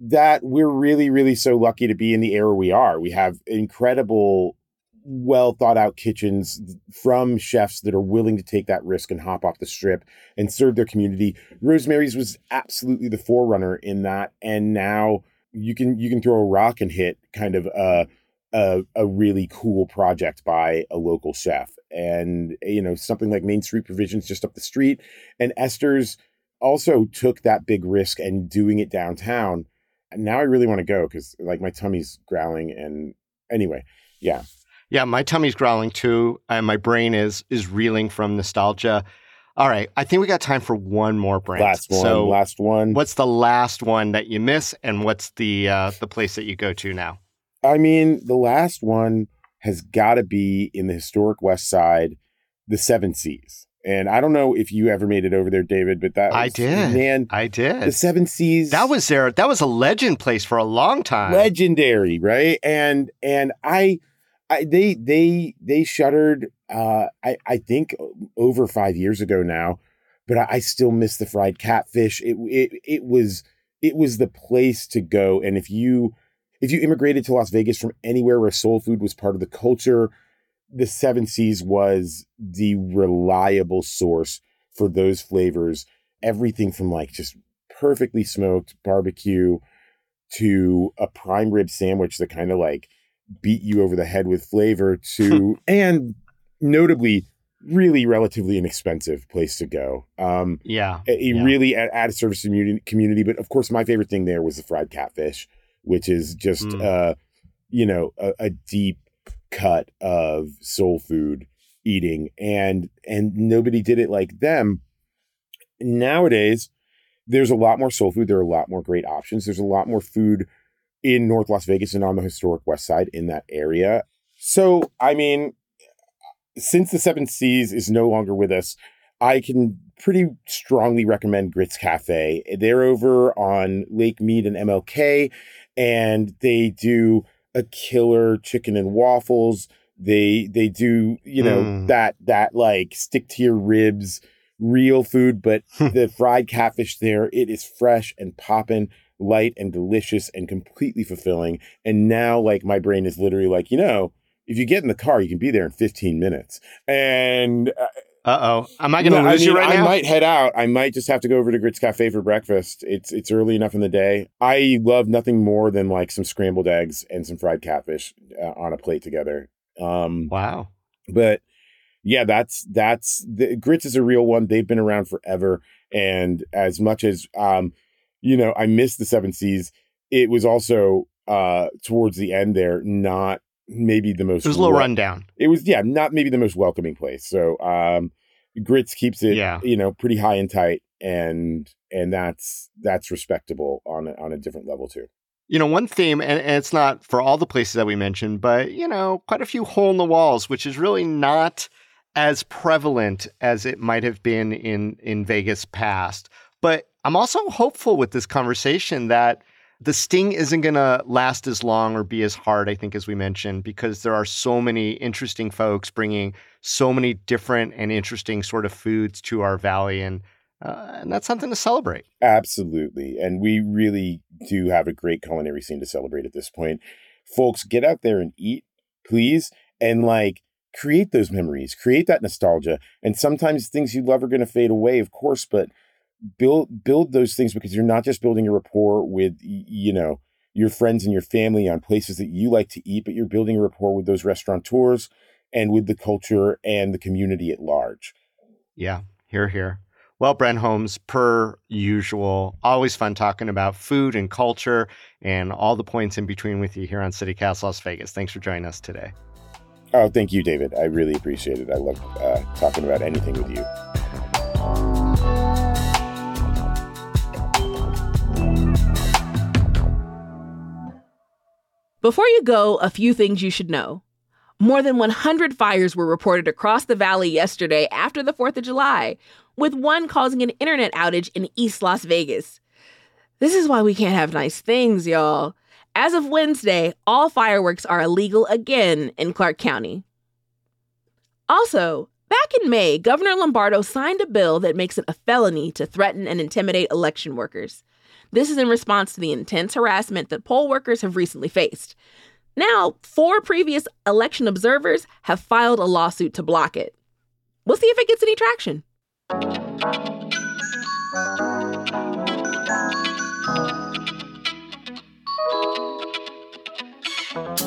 that 0.00 0.42
we're 0.42 0.68
really, 0.68 1.08
really 1.08 1.34
so 1.34 1.56
lucky 1.56 1.86
to 1.86 1.94
be 1.94 2.12
in 2.12 2.20
the 2.20 2.34
era 2.34 2.54
we 2.54 2.70
are. 2.70 3.00
We 3.00 3.12
have 3.12 3.38
incredible, 3.46 4.54
well 5.04 5.52
thought 5.52 5.76
out 5.76 5.96
kitchens 5.96 6.60
from 6.90 7.36
chefs 7.36 7.80
that 7.80 7.94
are 7.94 8.00
willing 8.00 8.36
to 8.36 8.42
take 8.42 8.66
that 8.66 8.84
risk 8.84 9.10
and 9.10 9.20
hop 9.20 9.44
off 9.44 9.58
the 9.58 9.66
strip 9.66 10.04
and 10.36 10.52
serve 10.52 10.74
their 10.74 10.86
community. 10.86 11.36
Rosemary's 11.60 12.16
was 12.16 12.38
absolutely 12.50 13.08
the 13.08 13.18
forerunner 13.18 13.76
in 13.76 14.02
that, 14.02 14.32
and 14.42 14.72
now 14.72 15.22
you 15.52 15.74
can 15.74 15.98
you 15.98 16.08
can 16.08 16.22
throw 16.22 16.34
a 16.34 16.44
rock 16.44 16.80
and 16.80 16.90
hit 16.90 17.18
kind 17.32 17.54
of 17.54 17.66
a 17.66 18.06
a, 18.52 18.82
a 18.94 19.06
really 19.06 19.48
cool 19.50 19.86
project 19.86 20.44
by 20.44 20.84
a 20.90 20.96
local 20.96 21.32
chef, 21.32 21.72
and 21.90 22.56
you 22.62 22.80
know 22.80 22.94
something 22.94 23.30
like 23.30 23.42
Main 23.42 23.62
Street 23.62 23.84
Provisions 23.84 24.26
just 24.26 24.44
up 24.44 24.54
the 24.54 24.60
street, 24.60 25.00
and 25.38 25.52
Esther's 25.56 26.16
also 26.60 27.04
took 27.04 27.42
that 27.42 27.66
big 27.66 27.84
risk 27.84 28.18
and 28.18 28.48
doing 28.48 28.78
it 28.78 28.90
downtown. 28.90 29.66
And 30.10 30.24
now 30.24 30.38
I 30.38 30.42
really 30.42 30.66
want 30.66 30.78
to 30.78 30.84
go 30.84 31.06
because 31.06 31.34
like 31.38 31.60
my 31.60 31.70
tummy's 31.70 32.18
growling, 32.26 32.70
and 32.70 33.14
anyway, 33.50 33.84
yeah. 34.20 34.44
Yeah, 34.90 35.04
my 35.04 35.22
tummy's 35.22 35.54
growling 35.54 35.90
too, 35.90 36.40
and 36.48 36.66
my 36.66 36.76
brain 36.76 37.14
is 37.14 37.44
is 37.50 37.68
reeling 37.68 38.08
from 38.08 38.36
nostalgia. 38.36 39.04
All 39.56 39.68
right, 39.68 39.88
I 39.96 40.02
think 40.04 40.20
we 40.20 40.26
got 40.26 40.40
time 40.40 40.60
for 40.60 40.74
one 40.74 41.16
more 41.18 41.38
Brent. 41.40 41.62
Last 41.62 41.88
one, 41.90 42.00
So, 42.02 42.26
last 42.28 42.58
one. 42.58 42.92
what's 42.92 43.14
the 43.14 43.26
last 43.26 43.82
one 43.82 44.12
that 44.12 44.26
you 44.26 44.40
miss, 44.40 44.74
and 44.82 45.04
what's 45.04 45.30
the 45.36 45.68
uh, 45.68 45.92
the 46.00 46.08
place 46.08 46.34
that 46.34 46.44
you 46.44 46.56
go 46.56 46.72
to 46.74 46.92
now? 46.92 47.18
I 47.62 47.78
mean, 47.78 48.20
the 48.26 48.34
last 48.36 48.82
one 48.82 49.28
has 49.60 49.80
got 49.80 50.14
to 50.14 50.22
be 50.24 50.70
in 50.74 50.88
the 50.88 50.94
historic 50.94 51.40
West 51.40 51.70
Side, 51.70 52.16
the 52.68 52.76
Seven 52.78 53.14
Seas. 53.14 53.66
And 53.86 54.08
I 54.08 54.20
don't 54.20 54.32
know 54.32 54.54
if 54.54 54.72
you 54.72 54.88
ever 54.88 55.06
made 55.06 55.24
it 55.26 55.34
over 55.34 55.50
there, 55.50 55.62
Dayvid, 55.62 56.00
but 56.00 56.14
that 56.14 56.32
I 56.34 56.48
did. 56.48 56.94
Man, 56.94 57.26
I 57.30 57.46
did. 57.48 57.82
the 57.82 57.92
Seven 57.92 58.26
Seas 58.26 58.70
that 58.70 58.88
was 58.88 59.06
there. 59.08 59.30
That 59.30 59.46
was 59.48 59.60
a 59.60 59.66
legend 59.66 60.18
place 60.18 60.44
for 60.44 60.58
a 60.58 60.64
long 60.64 61.02
time. 61.02 61.32
legendary, 61.32 62.18
right? 62.18 62.58
And 62.62 63.10
and 63.22 63.52
I, 63.62 64.00
I 64.50 64.64
they 64.64 64.94
they 64.94 65.54
they 65.60 65.84
shuttered. 65.84 66.52
Uh, 66.68 67.06
I 67.24 67.36
I 67.46 67.58
think 67.58 67.94
over 68.36 68.66
five 68.66 68.96
years 68.96 69.20
ago 69.20 69.42
now, 69.42 69.78
but 70.26 70.38
I, 70.38 70.46
I 70.50 70.58
still 70.58 70.90
miss 70.90 71.16
the 71.16 71.26
fried 71.26 71.58
catfish. 71.58 72.20
It 72.22 72.36
it 72.38 72.72
it 72.84 73.04
was 73.04 73.42
it 73.82 73.96
was 73.96 74.18
the 74.18 74.28
place 74.28 74.86
to 74.88 75.00
go. 75.00 75.40
And 75.40 75.56
if 75.56 75.70
you 75.70 76.14
if 76.60 76.70
you 76.70 76.80
immigrated 76.80 77.24
to 77.26 77.34
Las 77.34 77.50
Vegas 77.50 77.78
from 77.78 77.92
anywhere 78.02 78.40
where 78.40 78.50
soul 78.50 78.80
food 78.80 79.00
was 79.00 79.14
part 79.14 79.34
of 79.34 79.40
the 79.40 79.46
culture, 79.46 80.10
the 80.72 80.86
Seven 80.86 81.26
Seas 81.26 81.62
was 81.62 82.26
the 82.38 82.74
reliable 82.74 83.82
source 83.82 84.40
for 84.74 84.88
those 84.88 85.20
flavors. 85.20 85.86
Everything 86.22 86.72
from 86.72 86.90
like 86.90 87.12
just 87.12 87.36
perfectly 87.78 88.24
smoked 88.24 88.74
barbecue 88.82 89.58
to 90.32 90.92
a 90.98 91.06
prime 91.06 91.50
rib 91.50 91.70
sandwich 91.70 92.18
that 92.18 92.30
kind 92.30 92.50
of 92.50 92.58
like 92.58 92.88
beat 93.42 93.62
you 93.62 93.82
over 93.82 93.96
the 93.96 94.04
head 94.04 94.26
with 94.26 94.44
flavor 94.44 94.96
to 95.16 95.58
and 95.68 96.14
notably 96.60 97.24
really 97.66 98.04
relatively 98.04 98.58
inexpensive 98.58 99.26
place 99.28 99.56
to 99.58 99.66
go. 99.66 100.06
Um 100.18 100.60
Yeah. 100.64 101.00
a, 101.08 101.12
a 101.12 101.34
Yeah. 101.34 101.42
really 101.44 101.74
at, 101.76 101.88
at 101.94 102.10
a 102.10 102.12
service 102.12 102.42
community, 102.42 102.80
community, 102.84 103.22
but 103.22 103.38
of 103.38 103.48
course 103.48 103.70
my 103.70 103.84
favorite 103.84 104.10
thing 104.10 104.24
there 104.26 104.42
was 104.42 104.56
the 104.56 104.62
fried 104.62 104.90
catfish, 104.90 105.48
which 105.82 106.08
is 106.08 106.34
just 106.34 106.66
Mm. 106.68 106.82
uh 106.82 107.14
you 107.70 107.86
know 107.86 108.12
a, 108.18 108.32
a 108.38 108.50
deep 108.50 108.98
cut 109.50 109.90
of 110.00 110.50
soul 110.60 110.98
food 110.98 111.46
eating 111.84 112.28
and 112.38 112.88
and 113.06 113.34
nobody 113.36 113.80
did 113.82 113.98
it 113.98 114.10
like 114.10 114.40
them. 114.40 114.80
Nowadays 115.80 116.70
there's 117.26 117.50
a 117.50 117.56
lot 117.56 117.78
more 117.78 117.90
soul 117.90 118.12
food. 118.12 118.28
There 118.28 118.36
are 118.36 118.42
a 118.42 118.46
lot 118.46 118.68
more 118.68 118.82
great 118.82 119.06
options. 119.06 119.46
There's 119.46 119.58
a 119.58 119.64
lot 119.64 119.88
more 119.88 120.00
food 120.02 120.46
in 121.04 121.28
North 121.28 121.48
Las 121.48 121.66
Vegas 121.66 121.94
and 121.94 122.02
on 122.02 122.16
the 122.16 122.22
historic 122.22 122.62
West 122.66 122.84
Side 122.86 123.08
in 123.12 123.26
that 123.26 123.44
area. 123.50 124.02
So, 124.34 124.90
I 124.98 125.14
mean, 125.14 125.52
since 126.56 126.90
the 126.90 126.98
Seven 126.98 127.26
Seas 127.26 127.72
is 127.72 127.90
no 127.90 128.08
longer 128.08 128.34
with 128.34 128.50
us, 128.50 128.76
I 129.20 129.40
can 129.40 129.78
pretty 130.00 130.26
strongly 130.46 131.04
recommend 131.04 131.52
Grits 131.52 131.76
Cafe. 131.76 132.42
They're 132.58 132.82
over 132.82 133.32
on 133.38 133.84
Lake 133.90 134.20
Mead 134.20 134.46
and 134.46 134.56
MLK, 134.56 135.30
and 135.76 136.34
they 136.40 136.70
do 136.70 137.24
a 137.54 137.62
killer 137.62 138.38
chicken 138.38 138.76
and 138.76 138.92
waffles. 138.92 139.68
They 139.96 140.48
they 140.50 140.68
do 140.68 141.18
you 141.22 141.42
know 141.44 141.62
Mm. 141.62 141.86
that 141.86 142.16
that 142.24 142.54
like 142.54 142.94
stick 142.96 143.28
to 143.30 143.42
your 143.44 143.54
ribs 143.56 144.20
real 144.58 145.04
food, 145.04 145.40
but 145.42 145.62
the 145.78 146.08
fried 146.16 146.48
catfish 146.48 146.98
there 146.98 147.30
it 147.32 147.48
is 147.48 147.64
fresh 147.64 148.14
and 148.18 148.36
poppin', 148.36 148.88
light 149.26 149.52
and 149.56 149.72
delicious 149.72 150.30
and 150.34 150.48
completely 150.48 151.04
fulfilling. 151.04 151.58
And 151.84 152.08
now 152.08 152.38
like 152.40 152.64
my 152.64 152.78
brain 152.78 153.06
is 153.06 153.18
literally 153.18 153.46
like 153.48 153.70
you 153.70 153.76
know 153.78 154.12
if 154.46 154.58
you 154.58 154.66
get 154.66 154.82
in 154.82 154.88
the 154.88 154.94
car 154.94 155.20
you 155.20 155.28
can 155.28 155.38
be 155.38 155.50
there 155.50 155.64
in 155.64 155.70
15 155.70 156.18
minutes 156.18 156.60
and 156.86 157.70
uh, 157.80 157.86
Uh 158.26 158.38
oh. 158.40 158.66
Am 158.80 158.94
I 158.94 159.02
going 159.02 159.12
to 159.12 159.22
no, 159.22 159.30
lose 159.30 159.42
I 159.42 159.44
you 159.44 159.54
mean, 159.54 159.62
right 159.62 159.72
I 159.72 159.76
now? 159.76 159.84
might 159.84 160.06
head 160.06 160.22
out. 160.22 160.52
I 160.56 160.66
might 160.66 160.94
just 160.94 161.08
have 161.08 161.20
to 161.22 161.28
go 161.28 161.36
over 161.36 161.50
to 161.52 161.58
Grits 161.58 161.78
Cafe 161.78 162.08
for 162.10 162.22
breakfast. 162.22 162.82
It's 162.86 163.12
it's 163.12 163.30
early 163.30 163.54
enough 163.56 163.74
in 163.74 163.80
the 163.80 163.88
day. 163.88 164.28
I 164.40 164.78
love 164.82 165.08
nothing 165.08 165.44
more 165.44 165.70
than 165.70 165.88
like 165.90 166.10
some 166.10 166.24
scrambled 166.24 166.66
eggs 166.68 167.04
and 167.10 167.26
some 167.26 167.36
fried 167.36 167.60
catfish 167.62 168.14
uh, 168.42 168.52
on 168.56 168.72
a 168.72 168.78
plate 168.78 169.02
together. 169.02 169.48
Um, 169.80 170.28
Wow. 170.30 170.68
but 171.08 171.40
yeah, 172.02 172.24
that's 172.24 172.66
that's 172.70 173.24
the 173.28 173.56
Grits 173.56 173.84
is 173.86 173.96
a 173.96 174.02
real 174.02 174.22
one. 174.24 174.46
They've 174.46 174.66
been 174.66 174.78
around 174.78 175.08
forever, 175.08 175.60
and 175.92 176.44
as 176.52 176.80
much 176.80 177.02
as 177.04 177.26
um, 177.36 177.72
you 178.24 178.36
know, 178.36 178.52
I 178.56 178.66
missed 178.66 178.98
the 178.98 179.04
Seven 179.04 179.32
Seas. 179.32 179.70
It 180.10 180.30
was 180.30 180.44
also 180.44 181.06
uh 181.28 181.68
towards 181.84 182.16
the 182.16 182.32
end 182.32 182.54
there 182.54 182.82
not 182.84 183.40
maybe 183.68 184.12
the 184.12 184.24
most 184.24 184.44
It 184.44 184.48
was 184.48 184.56
a 184.56 184.60
little 184.60 184.72
wel- 184.72 184.80
rundown. 184.80 185.24
It 185.36 185.48
was 185.48 185.66
yeah, 185.66 185.82
not 185.84 186.12
maybe 186.12 186.30
the 186.30 186.38
most 186.38 186.56
welcoming 186.56 186.94
place. 186.94 187.26
So 187.26 187.58
um 187.60 188.10
Grits 188.62 188.94
keeps 188.94 189.22
it 189.22 189.34
Yeah. 189.36 189.60
you 189.62 189.76
know 189.76 189.92
pretty 189.92 190.16
high 190.18 190.34
and 190.36 190.50
tight 190.50 190.82
and 191.00 191.68
and 191.90 192.12
that's 192.12 192.70
that's 192.82 193.10
respectable 193.10 193.82
on 193.86 194.08
a, 194.08 194.12
on 194.22 194.32
a 194.32 194.36
different 194.38 194.66
level 194.66 194.88
too. 194.88 195.06
You 195.48 195.58
know, 195.58 195.66
one 195.66 195.86
theme, 195.86 196.22
and, 196.22 196.40
and 196.40 196.52
it's 196.56 196.72
not 196.72 197.04
for 197.04 197.20
all 197.20 197.36
the 197.36 197.44
places 197.46 197.74
that 197.74 197.84
we 197.84 197.96
mentioned, 197.96 198.40
but, 198.40 198.72
you 198.72 198.88
know, 198.88 199.22
quite 199.28 199.42
a 199.42 199.46
few 199.46 199.64
hole 199.66 199.90
in 199.90 199.98
the 199.98 200.04
walls, 200.04 200.48
which 200.48 200.64
is 200.64 200.78
really 200.78 201.04
not 201.04 201.68
as 202.16 202.42
prevalent 202.44 203.28
as 203.42 203.66
it 203.66 203.78
might 203.78 204.04
have 204.04 204.22
been 204.22 204.54
in, 204.54 204.96
in 205.02 205.22
Vegas 205.26 205.66
past. 205.66 206.30
But 206.62 206.86
I'm 207.04 207.16
also 207.16 207.48
hopeful 207.50 207.96
with 207.96 208.12
this 208.12 208.26
conversation 208.26 209.08
that 209.08 209.42
the 209.80 209.92
sting 209.92 210.32
isn't 210.32 210.62
going 210.62 210.74
to 210.74 211.02
last 211.04 211.46
as 211.46 211.62
long 211.62 211.96
or 211.96 212.04
be 212.04 212.22
as 212.22 212.34
hard, 212.34 212.68
I 212.68 212.74
think, 212.74 212.94
as 212.94 213.06
we 213.06 213.14
mentioned, 213.14 213.64
because 213.64 214.02
there 214.02 214.14
are 214.14 214.24
so 214.24 214.60
many 214.60 214.92
interesting 214.92 215.50
folks 215.50 215.90
bringing 215.90 216.34
so 216.62 216.92
many 216.92 217.14
different 217.14 217.74
and 217.76 217.92
interesting 217.92 218.42
sort 218.42 218.64
of 218.64 218.72
foods 218.72 219.20
to 219.22 219.42
our 219.42 219.58
valley. 219.58 220.00
And, 220.00 220.22
uh, 220.64 220.92
and 220.94 221.12
that's 221.12 221.26
something 221.26 221.50
to 221.50 221.56
celebrate. 221.56 222.06
Absolutely. 222.22 223.18
And 223.20 223.40
we 223.40 223.60
really 223.60 224.22
do 224.48 224.68
have 224.68 224.88
a 224.88 224.92
great 224.92 225.20
culinary 225.22 225.60
scene 225.60 225.80
to 225.80 225.86
celebrate 225.86 226.24
at 226.24 226.32
this 226.32 226.48
point. 226.48 226.80
Folks, 227.36 227.64
get 227.64 227.84
out 227.84 228.00
there 228.02 228.20
and 228.20 228.32
eat, 228.38 228.64
please. 229.06 229.50
And 229.80 230.04
like 230.04 230.40
create 230.74 231.12
those 231.12 231.30
memories, 231.30 231.74
create 231.74 232.06
that 232.06 232.22
nostalgia. 232.22 232.78
And 233.02 233.16
sometimes 233.16 233.68
things 233.68 233.94
you 233.94 234.02
love 234.02 234.22
are 234.22 234.28
going 234.28 234.40
to 234.40 234.46
fade 234.46 234.70
away, 234.70 234.98
of 234.98 235.10
course, 235.10 235.44
but 235.44 235.68
build 236.38 236.84
build 236.84 237.12
those 237.12 237.34
things 237.34 237.54
because 237.54 237.74
you're 237.74 237.84
not 237.84 238.04
just 238.04 238.22
building 238.22 238.48
a 238.48 238.52
rapport 238.52 239.04
with 239.08 239.36
you 239.40 239.92
know 239.92 240.20
your 240.54 240.68
friends 240.68 241.04
and 241.04 241.12
your 241.12 241.22
family 241.22 241.68
on 241.68 241.80
places 241.80 242.16
that 242.16 242.28
you 242.28 242.50
like 242.50 242.68
to 242.70 242.88
eat, 242.88 243.04
but 243.04 243.14
you're 243.14 243.26
building 243.26 243.56
a 243.56 243.60
rapport 243.60 243.94
with 243.94 244.06
those 244.06 244.24
restaurateurs 244.24 245.10
and 245.52 245.72
with 245.72 245.86
the 245.86 245.96
culture 245.96 246.58
and 246.64 246.94
the 246.94 246.98
community 246.98 247.50
at 247.50 247.60
large. 247.60 248.14
Yeah, 248.76 249.02
here, 249.26 249.48
here. 249.48 249.80
Well, 250.20 250.34
Brent 250.34 250.58
Holmes, 250.58 250.96
per 250.96 251.58
usual, 251.68 252.56
always 252.62 252.94
fun 252.94 253.14
talking 253.14 253.48
about 253.48 253.74
food 253.74 254.14
and 254.14 254.30
culture 254.30 254.88
and 255.20 255.52
all 255.52 255.74
the 255.74 255.84
points 255.84 256.16
in 256.16 256.24
between 256.24 256.60
with 256.60 256.76
you 256.76 256.86
here 256.86 257.00
on 257.00 257.10
CityCast 257.10 257.64
Las 257.64 257.80
Vegas. 257.80 258.12
Thanks 258.12 258.32
for 258.32 258.38
joining 258.38 258.64
us 258.64 258.80
today. 258.80 259.12
Oh, 259.92 260.08
thank 260.08 260.32
you, 260.32 260.42
Dayvid. 260.42 260.78
I 260.78 260.84
really 260.84 261.14
appreciate 261.14 261.58
it. 261.58 261.70
I 261.70 261.76
love 261.76 262.00
uh, 262.18 262.42
talking 262.54 262.84
about 262.84 263.02
anything 263.02 263.34
with 263.34 263.50
you. 263.50 264.93
Before 272.04 272.28
you 272.28 272.42
go, 272.42 272.76
a 272.76 272.90
few 272.90 273.14
things 273.14 273.40
you 273.40 273.50
should 273.50 273.70
know. 273.70 274.02
More 274.60 274.82
than 274.82 274.98
100 274.98 275.56
fires 275.56 275.96
were 275.96 276.04
reported 276.04 276.46
across 276.46 276.84
the 276.84 276.94
valley 276.94 277.30
yesterday 277.30 277.88
after 277.90 278.22
the 278.22 278.34
4th 278.34 278.58
of 278.58 278.64
July, 278.64 279.16
with 279.56 279.72
one 279.72 280.06
causing 280.06 280.42
an 280.42 280.50
internet 280.60 280.92
outage 280.92 281.30
in 281.34 281.48
East 281.56 281.80
Las 281.80 282.04
Vegas. 282.04 282.60
This 283.38 283.54
is 283.54 283.68
why 283.68 283.80
we 283.80 283.94
can't 283.94 284.14
have 284.14 284.34
nice 284.34 284.60
things, 284.60 285.06
y'all. 285.06 285.56
As 285.94 286.12
of 286.12 286.26
Wednesday, 286.26 286.92
all 287.06 287.30
fireworks 287.30 287.86
are 287.86 288.02
illegal 288.02 288.44
again 288.48 289.10
in 289.16 289.32
Clark 289.32 289.56
County. 289.56 290.04
Also, 291.48 292.10
back 292.28 292.52
in 292.60 292.68
May, 292.68 292.98
Governor 292.98 293.34
Lombardo 293.34 293.80
signed 293.80 294.20
a 294.20 294.26
bill 294.26 294.60
that 294.60 294.76
makes 294.76 294.98
it 294.98 295.06
a 295.08 295.14
felony 295.14 295.72
to 295.72 295.86
threaten 295.86 296.28
and 296.28 296.38
intimidate 296.38 296.88
election 296.90 297.34
workers. 297.34 297.82
This 298.34 298.50
is 298.50 298.58
in 298.58 298.66
response 298.66 299.12
to 299.12 299.20
the 299.20 299.30
intense 299.30 299.74
harassment 299.74 300.28
that 300.30 300.42
poll 300.42 300.68
workers 300.68 301.02
have 301.02 301.14
recently 301.14 301.46
faced. 301.46 301.94
Now, 302.56 302.96
four 303.00 303.40
previous 303.40 303.86
election 304.04 304.48
observers 304.48 305.06
have 305.22 305.38
filed 305.38 305.78
a 305.78 305.84
lawsuit 305.84 306.34
to 306.34 306.42
block 306.42 306.76
it. 306.76 306.96
We'll 307.64 307.76
see 307.76 307.86
if 307.86 307.96
it 307.96 308.08
gets 308.08 308.24
any 308.24 308.34
traction. 308.34 308.82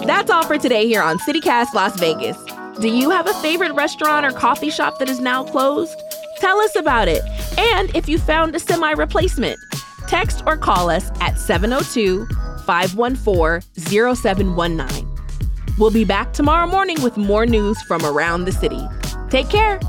That's 0.05 0.29
all 0.29 0.43
for 0.43 0.57
today 0.57 0.85
here 0.85 1.01
on 1.01 1.17
CityCast 1.19 1.73
Las 1.75 1.97
Vegas. 1.97 2.37
Do 2.81 2.89
you 2.89 3.09
have 3.09 3.25
a 3.25 3.33
favorite 3.35 3.71
restaurant 3.71 4.25
or 4.25 4.31
coffee 4.31 4.69
shop 4.69 4.99
that 4.99 5.07
is 5.07 5.21
now 5.21 5.45
closed? 5.45 5.97
Tell 6.41 6.59
us 6.59 6.75
about 6.75 7.07
it. 7.07 7.23
And 7.57 7.95
if 7.95 8.09
you 8.09 8.17
found 8.17 8.53
a 8.53 8.59
semi 8.59 8.91
replacement, 8.91 9.57
text 10.07 10.43
or 10.45 10.57
call 10.57 10.89
us 10.89 11.11
at 11.21 11.37
702 11.39 12.25
514 12.65 13.61
0719. 14.15 15.07
We'll 15.77 15.91
be 15.91 16.05
back 16.05 16.33
tomorrow 16.33 16.67
morning 16.67 17.01
with 17.03 17.17
more 17.17 17.45
news 17.45 17.79
from 17.83 18.03
around 18.05 18.45
the 18.45 18.51
city. 18.51 18.81
Take 19.29 19.49
care. 19.49 19.79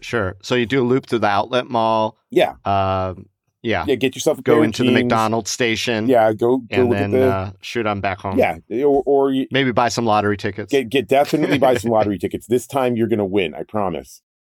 Sure. 0.00 0.36
So 0.42 0.54
you 0.54 0.66
do 0.66 0.82
a 0.82 0.86
loop 0.86 1.06
through 1.06 1.20
the 1.20 1.26
outlet 1.28 1.66
mall. 1.66 2.16
Yeah, 2.30 2.54
Um, 2.64 3.26
yeah. 3.62 3.84
yeah. 3.86 3.94
Get 3.94 4.14
yourself 4.14 4.38
a 4.38 4.42
Go 4.42 4.62
into 4.62 4.84
the. 4.84 4.90
McDonald's 4.92 5.50
station. 5.50 6.08
Yeah, 6.08 6.32
go 6.32 6.58
go 6.58 6.82
And 6.82 6.92
then 6.92 7.10
the 7.12 7.32
uh, 7.32 7.50
shoot 7.60 7.86
on 7.86 8.00
back 8.00 8.18
home. 8.20 8.38
yeah, 8.38 8.58
or, 8.84 9.02
or 9.06 9.30
you 9.30 9.46
Maybe 9.50 9.72
buy 9.72 9.88
some 9.88 10.04
lottery 10.04 10.36
tickets. 10.36 10.70
get 10.72 10.88
get 10.88 11.08
definitely 11.08 11.58
buy 11.58 11.76
some 11.76 11.90
lottery 11.90 12.18
tickets. 12.18 12.46
This 12.46 12.66
time 12.66 12.96
you're 12.96 13.08
gonna 13.08 13.24
win. 13.24 13.54
I 13.54 13.62
promise. 13.64 14.22